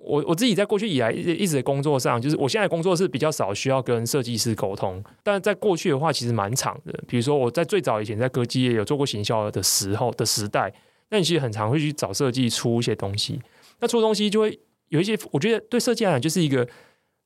[0.00, 6.98] 我我自己在过去以来一直一直的工作上，就是我现在工作是比较少需要跟设计师沟通，但是在过去的话其实蛮长的。
[7.06, 10.72] 比如说我在最早以前在科技业有做过行销的时候的时代，
[11.10, 13.40] 那你其实很常会去找设计出一些东西。
[13.80, 14.58] 那出东西就会
[14.88, 16.66] 有一些，我觉得对设计来讲就是一个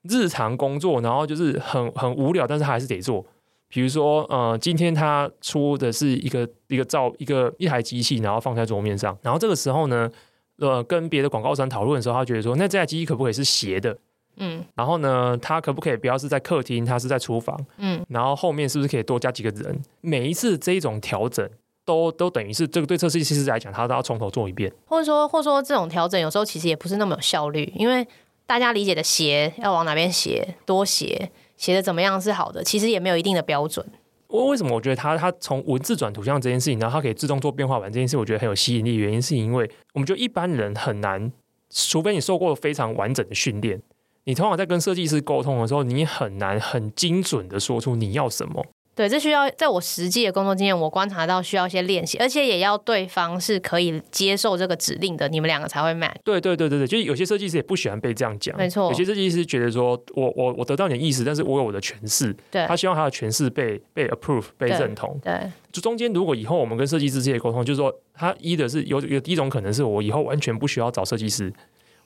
[0.09, 3.25] 日常工作，然后就是很很无聊，但是还是得做。
[3.69, 10.11] 比如说，呃，今天他出的是一个一个造一个一台机器，然后放在桌面上，然后这个时候呢。
[10.59, 13.97] 呃，跟别的广告商讨论的时候，他觉得说，那这台机器可不可以是斜的？
[14.37, 17.59] 嗯，然后呢，它可不可以不要是在客厅，它是在厨房？
[17.77, 19.79] 嗯，然后后面是不是可以多加几个人？
[20.01, 21.47] 每一次这一种调整，
[21.85, 24.73] 都都等于是这个对测试其实来讲，他都要从头做一遍。
[24.87, 28.07] 或者说，或者说这种调整有时候其实也不是那么有效率，因为
[28.47, 33.85] 大家理解的斜要往哪边斜，多斜，斜的怎么样是好的，其实也没有一定的标准。
[34.33, 38.97] 为为什么我觉得它它从文字转图像这件事情，然后它可以自动做变化版这件事，我觉得很有吸引力。
[38.97, 41.31] 原因是因为我们觉得一般人很难，
[41.71, 43.81] 除非你受过非常完整的训练，
[44.25, 48.65] 你通常在跟设计师沟通的时候，你很难很精准的说出你要什么。
[48.95, 56.15] 对，这需要在我实际的工作经验，我观察到需要一些练习，而且也要对方是可以接受这个指令的，你们两个才会 match。
[56.23, 58.91] 对对对对对，就是有些设计师也不喜欢被这样讲，没错。
[58.91, 65.19] 有些设计师觉得说我我我得到你的意思，但是我有我的诠释，对，他希望他的诠释被被 approve 被认同。
[65.25, 71.51] 对，对就中间如果以后我们跟设计师这些沟通，就是说他一的是有有第一种可能是我以后完全不需要找设计师，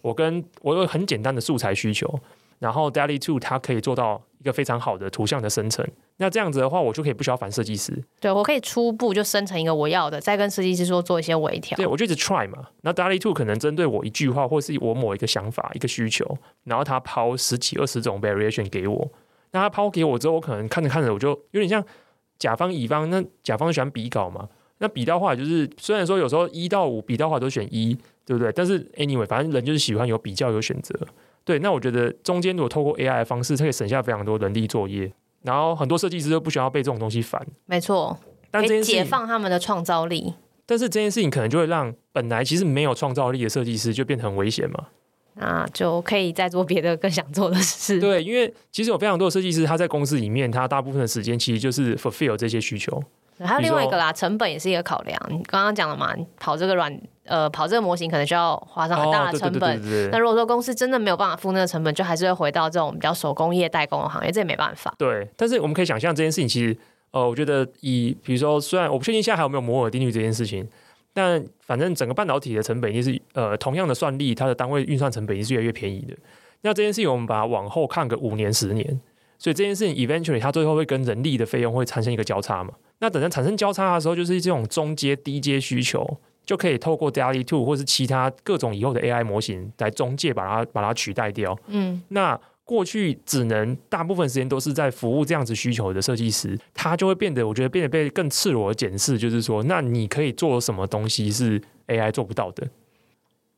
[0.03, 2.20] 我跟我有很简单的素材需求。
[2.59, 7.92] 然后 DALL-E 2它可以做到一个非常好的图像的生成，那这样子的话，我就可以不需要烦设计师。
[8.21, 11.77] 对，我可以初步就生成一个我要的，再跟设计师说做一些微调。
[11.77, 12.69] 对，我就一直 try 嘛。
[12.83, 19.11] 那 DALL-E 2可能针对我一句话，或是我某一个想法、一个需求，然后他抛十几二十种 variation 给我。
[19.53, 21.85] 那他抛给我之后，我可能看着看着，我就有点像
[22.38, 23.09] 甲方乙方。
[23.11, 24.49] 那甲方喜欢比稿嘛？
[24.79, 28.53] 那比到话就是，虽然说有时候一到五比到话都选一，对不对？
[28.53, 30.95] 但是 anyway，反正人就是喜欢有比较有选择。
[31.46, 35.11] 对，那我觉得中间如果透过 AI 的方式，它可以省下非常多人力作业，
[35.42, 37.40] 然后很多设计师都不需要被这种东西烦。
[37.64, 38.18] 没错，
[38.50, 40.35] 但这件事情解放他们的创造力。
[40.66, 44.88] 但是这件事情可能就会让本来其实没有创造力的设计师就变得很危险嘛？
[45.35, 48.00] 那就可以再做别的更想做的事。
[48.00, 53.00] 对，因为其实有非常多的设计师，他在公司里面，他大部分的时间其实就是 fulfill 这些需求。
[53.38, 55.20] 还有另外一个啦，成本也是一个考量。
[55.28, 60.10] 你刚刚讲了嘛，跑这个软呃跑这个模型可能需要花上很大的成本。
[60.10, 64.94] 那如果说公司真的没有办法付那个成本，就还是会回到这种比较手工业代工的行业，这也没办法。
[64.98, 66.76] 对，但是我们可以想象这件事情，其实
[67.10, 70.66] 呃，我觉得以比如说，虽然我不确定现在还有没有摩尔定律这件事情，
[71.14, 76.14] 但反正整个半导体的成本也是呃同样的算力，它的单位运算成本也是越来越便宜的。
[76.62, 79.00] 那这件事情我们把它往后看个五年十年，
[79.38, 82.72] 所以这件事情 eventually 它最后会跟人力的费用会产生一个交叉嘛？
[82.98, 91.59] 那等到产生交叉的时候，就是这种中阶、低阶需求，就可以透过 DALL-E 2或是其他各种以后的 AI 模型来中介把它把它取代掉。
[91.66, 102.66] 嗯，那过去只能大部分时间都是在服务这样子需求的设计师，他就会变得，我觉得变得被更赤裸的检视，就是说，那你可以做什么东西是 AI 做不到的？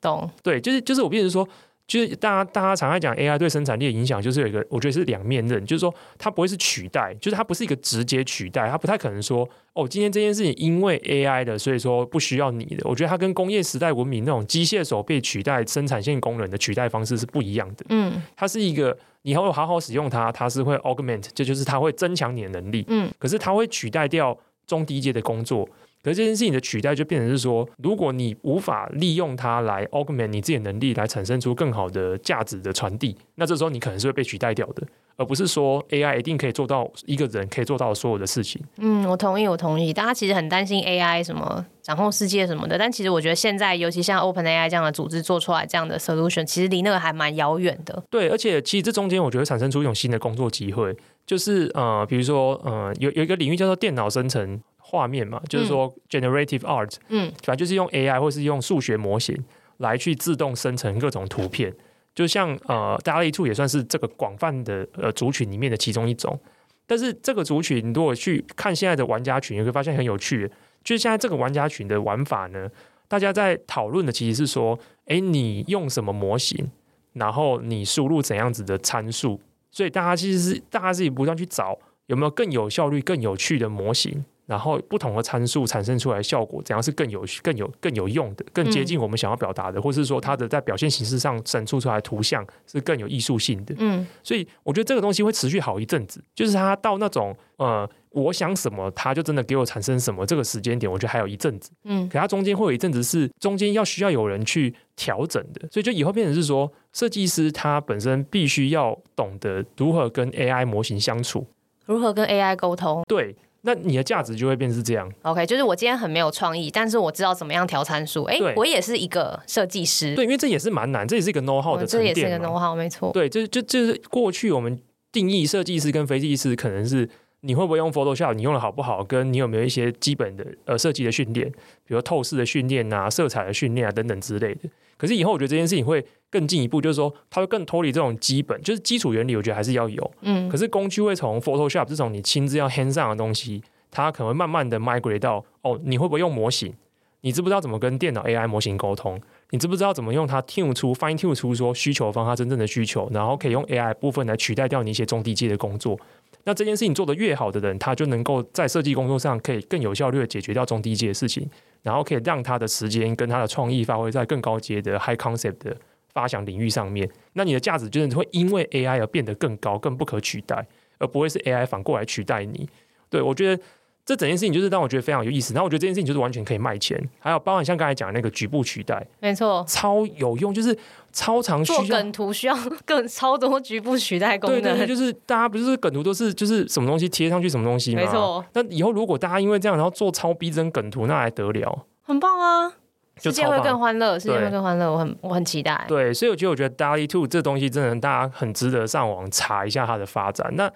[0.01, 0.31] 懂？
[0.43, 1.49] 对，就是就是我变成说。
[1.89, 12.87] 就是大家大家常在讲 AI 对生产力的影响，就是有一个我觉得是两面刃，就是说它不会是取代，就是它不是一个直接取代，它不太可能说哦，今天这件事情因为 AI 的，所以说不需要你的。
[12.87, 17.87] 我觉得它跟工业时代文明那种机械手被取代生产线工人的取代方式是不一样的。
[17.89, 22.85] 嗯，它是一个你要好好使用它，它是会 augment，这就是它会增强你的能力。
[22.89, 25.67] 嗯，可是它会取代掉中低阶的工作。
[26.09, 38.63] 可是这件事情的取代就变成是说，如果你无法利用它来 augment 你自己的能力，来产生出更好的价值的传递，那这时候你可能是会被取代掉的，而不是说 AI 一定可以做到一个人可以做到所有的事情。
[38.79, 39.93] 嗯，我同意，我同意。
[39.93, 48.03] 大家其实很担心 AI 什么掌控世界什么的，但其实我觉得现在，尤其像 OpenAI 这样的组织做出来这样的 solution，其实离那个还蛮遥远的。
[48.09, 54.59] 对，而且其实这中间我觉得产生出一种新的工作机会，就是呃，比如说呃，有有一个领域叫做电脑生成。
[54.91, 59.37] 画面嘛，就是说 generative art，嗯，反正就是用 AI 或是用数学模型
[59.77, 61.75] 来去自动生成各种图片。
[62.15, 66.41] 就像呃，DALL-E 2也算是这个广泛的呃族群里面的其中一种。
[66.87, 70.51] 但是这个族群，如果去看现在的玩家群，你会发现很有趣，
[70.83, 72.67] 就是现在这个玩家群的玩法呢，
[73.09, 76.71] 大家在讨论的其实是说，哎，你用什么模型，
[77.13, 79.39] 然后你输入怎样子的参数，
[79.71, 84.25] 所以大家其实是大家自己不断去找有没有更有效率、更有趣的模型。
[84.49, 93.75] 然后不同的参数产生出来的效果，怎样是更有、更有、更有用的，更接近我们想要表达的，嗯、或是说它的在表现形式上产出出来图像是更有艺术性的。
[93.77, 101.71] 嗯，所以我觉得这个东西会持续好一阵子，就是它到那种呃，我想什么，它就真的给我产生什么这个时间点，我觉得还有一阵子。
[101.85, 111.47] 嗯，可它中间会有一阵子是中间要需要有人去调整的，所以就以后变成是说，设计师他本身必须要懂得如何跟 AI 模型相处，
[111.85, 113.05] 如何跟 AI 沟通。
[113.07, 113.37] 对。
[113.63, 115.11] 那你的价值就会变成是这样。
[115.23, 118.25] OK，就是我今天很没有创意，但是我知道怎么样调参数。
[118.25, 120.15] 哎，我也是一个设计师。
[120.15, 122.15] 对，因为这也是蛮难，这也是一个 know how 的沉淀。
[122.15, 123.11] 这也是一个 know how，没错。
[123.13, 124.81] 对，就就就是过去我们
[125.11, 127.09] 定义设计师跟非设计师，可能是
[127.41, 131.51] 你会不会用 Photoshop，你用的好不好，跟你有没有一些基本的呃设计的训练，
[131.85, 134.69] 比如透视的训练啊、色彩的训练啊等等之类的。
[134.97, 140.11] 可是以后我觉得这件事情会更进一步，就是说它会更脱离这种基本，就是基础原理，我觉得还是要有。
[140.23, 140.49] 嗯。
[140.49, 143.63] 可是工具会从 Photoshop 这种你亲自要 hand 上的东西。
[143.91, 146.75] 它可能会慢慢的 migrate 到哦，你会不会用模型？
[147.23, 149.19] 你知不知道怎么跟电脑 AI 模型沟通？
[149.49, 155.99] 你知不知道怎么用它 tune 出 fine tune 出说需求方它真正的需求，然后可以用 AI 部分来取代掉你一些中低阶的工作？
[156.45, 161.49] 那这件事情做得越好的人，他就能够在设计工作上可以更有效率的解决掉中低阶的事情，
[161.83, 165.75] 然后可以让他的时间跟他的创意发挥在更高阶的 high concept 的
[166.19, 167.09] 发想领域上面。
[167.35, 170.67] 那你的价值就是会因为 AI 而变得更高、更不可取代，
[170.99, 172.69] 而不会是 AI 反过来取代你。
[173.09, 173.63] 对，我觉得。
[174.09, 180.75] 这整件事情就是让我觉得非常有意思，然后我觉得这件事情就是完全可以卖钱，还有包含像刚才讲的那个局部取代，没错，超有用，就是
[181.13, 182.57] 超长需梗图需要
[182.87, 188.01] 更超多局部取代功能，对对对，就是大家不是梗图都是就是什么东西贴上去什么东西吗？
[188.01, 188.43] 没错。
[188.55, 191.85] 那以后如果大家因为这样然后做超逼真梗图，那还得了？
[192.01, 192.73] 很棒啊！
[193.21, 195.85] 世界会更欢乐，世界会更欢乐，我很我很期待。
[195.89, 200.49] 对，所以我觉得我觉得 DALL-E 2这东西真的大家很值得上网查一下它的发展。
[200.55, 200.71] 那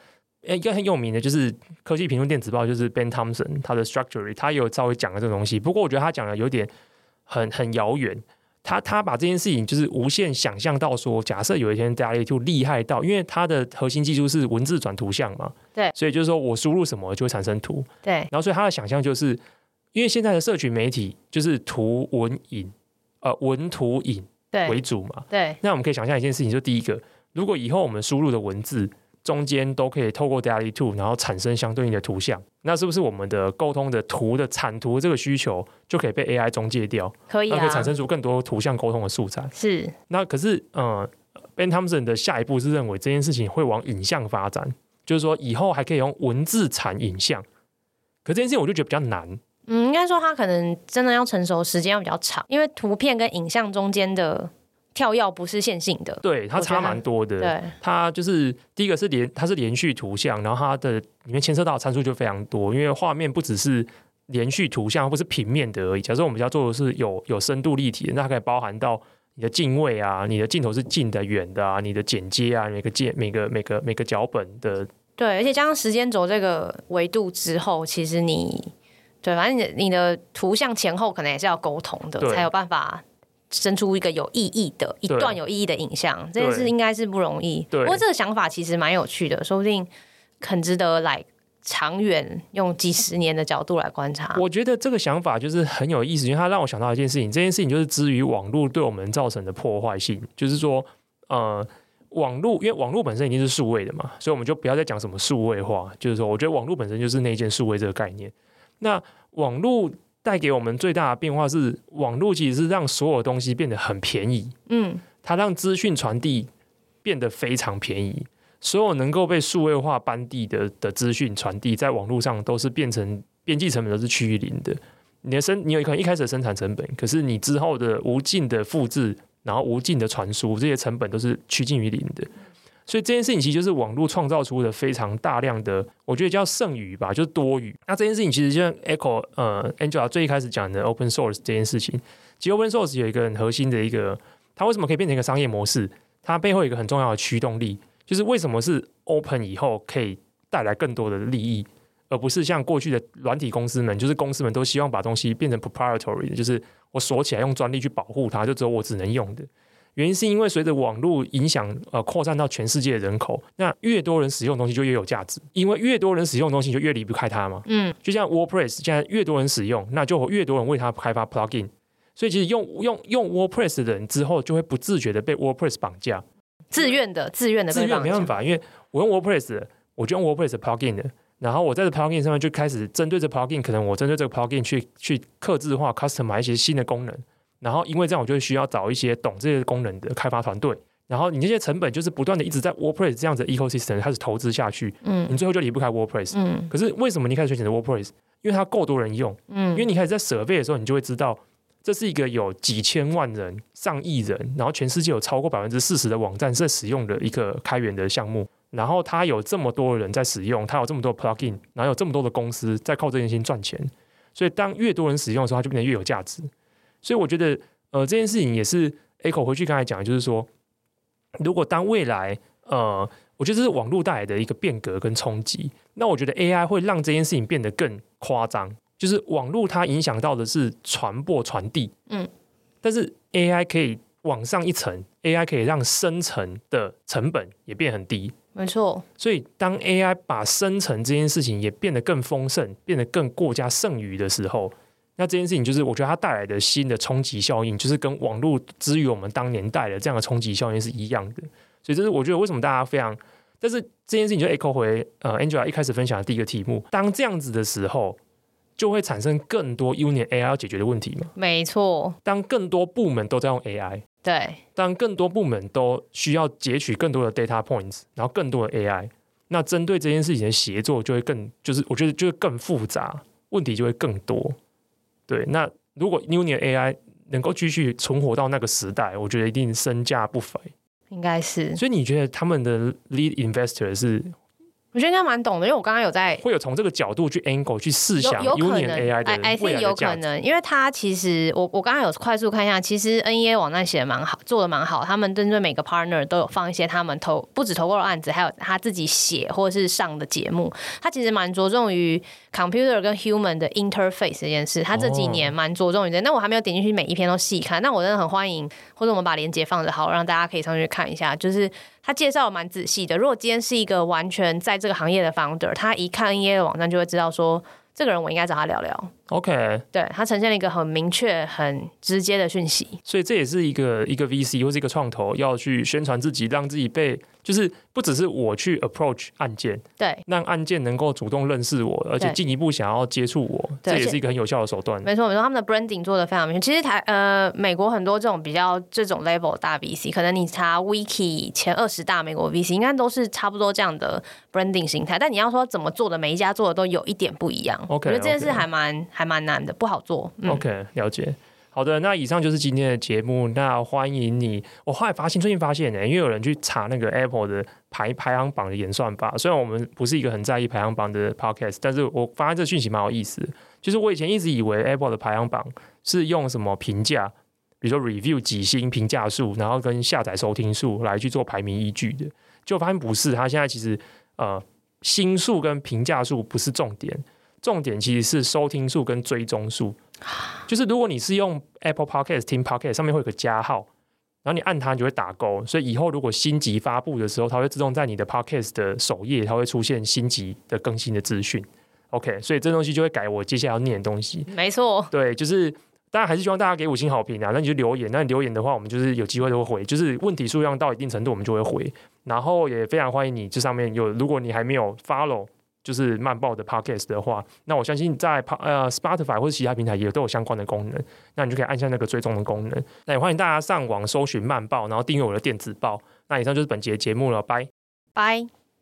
[0.46, 5.60] 诶，一个很有名的就是科技评论电子报，就是 Ben Thompson，他的 Structure，他有稍微讲了这个东西。
[5.60, 6.68] 不过我觉得他讲的有点
[7.24, 8.20] 很很遥远。
[8.64, 18.14] 他他把这件事情就是无限想象到说，假设有一天 DALL-E 2厉害到，因为它的核心技术是文字转图像嘛，对，所以就是说我输入什么就会产生图，对。
[18.30, 19.36] 然后所以他的想象就是，
[19.92, 22.72] 因为现在的社群媒体就是图文影，
[23.20, 24.24] 呃，文图影
[24.68, 25.52] 为主嘛，对。
[25.52, 27.00] 对，那我们可以想象一件事情，就第一个，
[27.32, 28.90] 如果以后我们输入的文字。
[29.24, 32.42] 中间都可以透过 DALL-E 2，然后产生相对应的图像。
[32.62, 37.08] 那是不是我们的沟通的图的产图这个需求就可以被 AI 中介掉？
[37.28, 39.48] 可以啊，可以产生出更多图像沟通的素材。
[39.52, 39.88] 是。
[40.08, 41.08] 那可是，嗯
[41.54, 44.74] ，Ben Thompson 的下一步是认为这件事情会往影像发展，
[45.06, 47.40] 就是说以后还可以用文字产影像。
[48.24, 49.38] 可这件事情我就觉得比较难。
[49.66, 54.50] 嗯，应该说它可能真的要成熟时间要比较长，因为图片跟影像中间的。
[54.94, 57.40] 跳跃不是线性的，对，它差蛮多的。
[57.40, 63.86] 对，它就是第一个是连，它是连续图像，然后它的里面牵涉到的参数就非常多，因为画面不只是
[64.26, 66.02] 连续图像，不是平面的而已。
[66.02, 69.00] 假设我们要做的是有有深度立体的，那它可以包含到
[69.36, 74.86] 你的镜位啊，你的镜头是近的、远的啊，你的剪接啊，每个键、每个每个每个脚本的。
[75.16, 78.62] 对，而且加上时间轴这个维度之后，其实你
[79.22, 83.02] 对，反正你的你的图像前后可能也是要沟通的，才有办法。
[83.54, 87.66] 生出一个有意义的一段有意义的影像，这件事应该是不容易。
[87.70, 89.86] 不过这个想法其实蛮有趣的，说不定
[90.40, 91.22] 很值得来
[91.60, 94.34] 长远用几十年的角度来观察。
[94.40, 97.30] 我觉得这个想法就是很有意思，因为它让我想到一件事情。
[97.30, 100.82] 这件事情就是基于网络对我们造成的破坏性，就是说，
[101.28, 101.62] 呃，
[102.08, 105.92] 网络因为网络本身已经是数位的嘛，所以我们就不要再讲什么数位化。
[105.98, 108.32] 就是说，我觉得网络本身就是那件数位这个概念。
[108.82, 109.90] 那网络。
[110.24, 114.48] 带给我们最大的变化是，网络其实是让所有东西变得很便宜。
[114.68, 116.46] 嗯，它让资讯传递
[117.02, 118.24] 变得非常便宜。
[118.60, 124.72] 所有能够被数位化搬递的的资讯传递，在网络上都是变成边际成本都是趋于零的。
[125.22, 132.24] 你的生，你有可能一开始的生产成本，可是你之后的无尽的复制，然后无尽的传输，这些成本都是趋近于零的。
[132.84, 137.74] 所以这件事情其实就是网络创造出的非常大量的，我觉得叫剩余吧，就是多余。
[137.86, 141.98] 那这件事情其实就像 Echo 呃 Angela 最一开始讲的 Open Source 这件事情，
[142.38, 144.18] 其实 Open Source 有一个很核心的一个，
[144.54, 145.90] 它为什么可以变成一个商业模式？
[146.22, 150.18] 它背后有一个很重要的驱动力，就是为什么是 Open 以后可以
[150.50, 151.66] 带来更多的利益，
[152.08, 159.44] 而不是像过去的软体公司们，就是公司们都希望把东西变成 proprietary，就是我锁起来用专利去保护它，就只有我只能用的。
[159.94, 167.62] 原因是因为随着网络影响呃扩散到全世界的人口，那越多人使用的东西就越有价值，因为越多人使用的东西就越离不开它嘛。
[167.66, 171.68] 嗯，就像 WordPress 现在越多人使用，那就越多人为它开发 plugin，
[172.14, 176.24] 所以其实用用用 WordPress 的人之后就会不自觉的被 WordPress 绑架，
[176.70, 178.60] 自愿的自愿的自愿没办法，因为
[178.92, 179.62] 我用 WordPress，
[179.94, 181.04] 我就用 WordPress plugin 的，
[181.38, 187.14] 然后我在这 plugin 上面就开始针对这 plugin，可能我针对这个 plugin 去去刻制化 customize 一些新的功能。
[187.62, 190.76] 然后，因为这样，我就需要找一些懂这些功能的开发团队。
[191.06, 194.92] 然后，你那些成本就是不断的一直在 WordPress 这样子的 ecosystem 开始投资下去。
[195.04, 196.32] 嗯，你最后就离不开 WordPress。
[196.36, 198.08] 嗯，可是为什么你开始选择 WordPress？
[198.40, 199.36] 因为它够多人用。
[199.48, 201.38] 嗯，因为你开始在 survey 的时候，你就会知道
[201.82, 208.48] 这是一个有几千万人、上亿人，然后全世界有超过百分之四十的网站在使用的一个开源的项目。
[208.70, 213.78] 然后它有这么多人在使用，它有这么多 plugin，然后有这么多的公司在靠这件事情赚钱。
[214.34, 216.42] 所以，当越多人使用的时候，它就变得越有价值。
[217.02, 217.58] 所以，我觉得。
[217.94, 218.90] 呃，这件事情也是
[219.22, 220.48] Echo 回去刚才讲，就是说，
[221.40, 232.26] 如果当未来，呃，我觉得这是网络带来的一个变革跟冲击，那我觉得 AI 会让这件事情变得更夸张，就是网络它影响到的是传播传递，嗯，
[232.80, 244.72] 但是 AI 可以往上一层，AI 可以让生成的成本也变很低，没错，所以当 AI 把生成这件事情也变得更丰盛，变得更过加剩余的时候。
[245.22, 251.42] 那这件事情就是，我觉得它带来的新的冲击效应，就是跟网络之于我们当年带的这样的冲击效应是一样的。
[251.80, 253.16] 所以这是我觉得为什么大家非常，
[253.60, 258.18] 但是这件事情就 echo 回呃 Angela 一开始分享的第一个题目，当这样子的时候，
[258.76, 261.28] 就会产生更多 Union AI 要解决的问题嘛？
[261.34, 262.12] 没错。
[262.24, 269.08] 当更多部门都在用 AI，对，当更多部门都需要截取更多的 data points，然后更多的 AI，
[269.46, 274.52] 那针对这件事情的协作就会更，就是我觉得就会更复杂，问题就会更多。
[275.26, 276.96] 对，那如果 Union AI
[277.30, 280.60] 能够继续存活到那个时代，我觉得一定身价不菲，
[281.08, 281.74] 应该是。
[281.76, 284.22] 所以你觉得他们的 lead investor 是？
[284.92, 300.70] 我觉得应该蛮懂的，因为我刚刚有在会有从这个角度去 angle 去试想 Union AI 的 I think 有可能，因为它其实我我刚刚有快速看一下，其实 NEA 网站写的蛮好，做的蛮好，他们针对每个 partner 都有放一些他们投不止投过的案子，还有他自己写或者是上的节目，
[301.00, 302.22] 他其实蛮着重于
[302.52, 311.70] computer 跟 human 的 interface 这件事，他这几年蛮着重于这，那我还没有点进去每一篇都细看，那我真的很欢迎，或者我们把链接放着好，让大家可以上去看一下，就是。
[312.02, 313.16] 他介绍的蛮仔细的。
[313.16, 317.62] 如果今天是一个完全在这个行业的 founder，他一看 NEA 的网站就会知道说，
[317.94, 319.10] 这个人我应该找他聊聊。
[319.32, 322.86] OK，对，它呈现了一个很明确、很直接的讯息。
[323.02, 327.18] 所以这也是一个一个 VC 或是一个创投要去宣传自己，让自己被。
[327.42, 335.02] 就是不只是我去 approach 案件，对，让案件能够主动认识我，而且进一步想要接触我，这也是一个很有效的手段。
[335.02, 336.60] 没错，没错，他们的 branding 做的非常明确。
[336.60, 344.22] 其实台呃美国很多这种比较这种 level 大 VC，可能你查 Wiki 前二十大美国 VC，应该都是差不多这样的
[344.52, 345.18] branding 形态。
[345.18, 347.76] 但你要说怎么做的，每一家做的都有一点不一样。
[347.88, 350.30] OK，我觉得这件事还蛮.还蛮难的，不好做。
[350.38, 351.34] 嗯、OK，了解。
[351.74, 353.48] 好的，那以上就是今天的节目。
[353.48, 354.62] 那欢迎你。
[354.84, 359.34] 我后来发现，最近发现呢，因为有人去查那个 Apple 的排排行榜的演算法。
[359.38, 363.48] 虽然我们不是一个很在意排行榜的 Podcast，但是我发现这讯息蛮有意思。
[363.80, 365.66] 就是我以前一直以为 Apple 的排行榜
[366.04, 367.32] 是用什么评价，
[367.78, 372.26] 比如说 Review 几星评价数，然后跟下载收听数来去做排名依据的。
[372.66, 373.98] 就发现不是，它现在其实
[374.36, 374.62] 呃
[375.00, 377.18] 星数跟评价数不是重点，
[377.62, 379.94] 重点其实是收听数跟追踪数。
[380.66, 383.86] 就是如果你是用 Apple Podcast 听 Podcast，上面会有个加号，
[384.42, 391.64] 然后你按它你就会打勾，所以以后如果新集发布的时候，它会自动在你的 Podcast 的首页，它会出现新集的更新的资讯。
[392.10, 394.44] OK，所以这东西就会改我接下来要念的东西。
[394.54, 395.70] 没错，对，就是
[396.10, 401.92] 当然还是希望大家给五星好评啊，那你就留言，那你留言的话，我们就是有机会都会回，就是问题数量到一定程度，我们就会回。
[402.24, 405.46] 然后也非常欢迎你，这上面有，如果你还没有 follow。
[405.82, 411.02] 就是慢报的 podcast 的话，那我相信在呃 Spotify 或者其他平台也都有相关的功能，
[411.34, 412.84] 那你就可以按下那个追踪的功能。
[413.06, 416.00] 那也欢迎大家上网搜寻慢报，然后订阅我的电子报。
[416.28, 417.68] 那以上就是本节节目了，拜
[418.14, 418.61] 拜。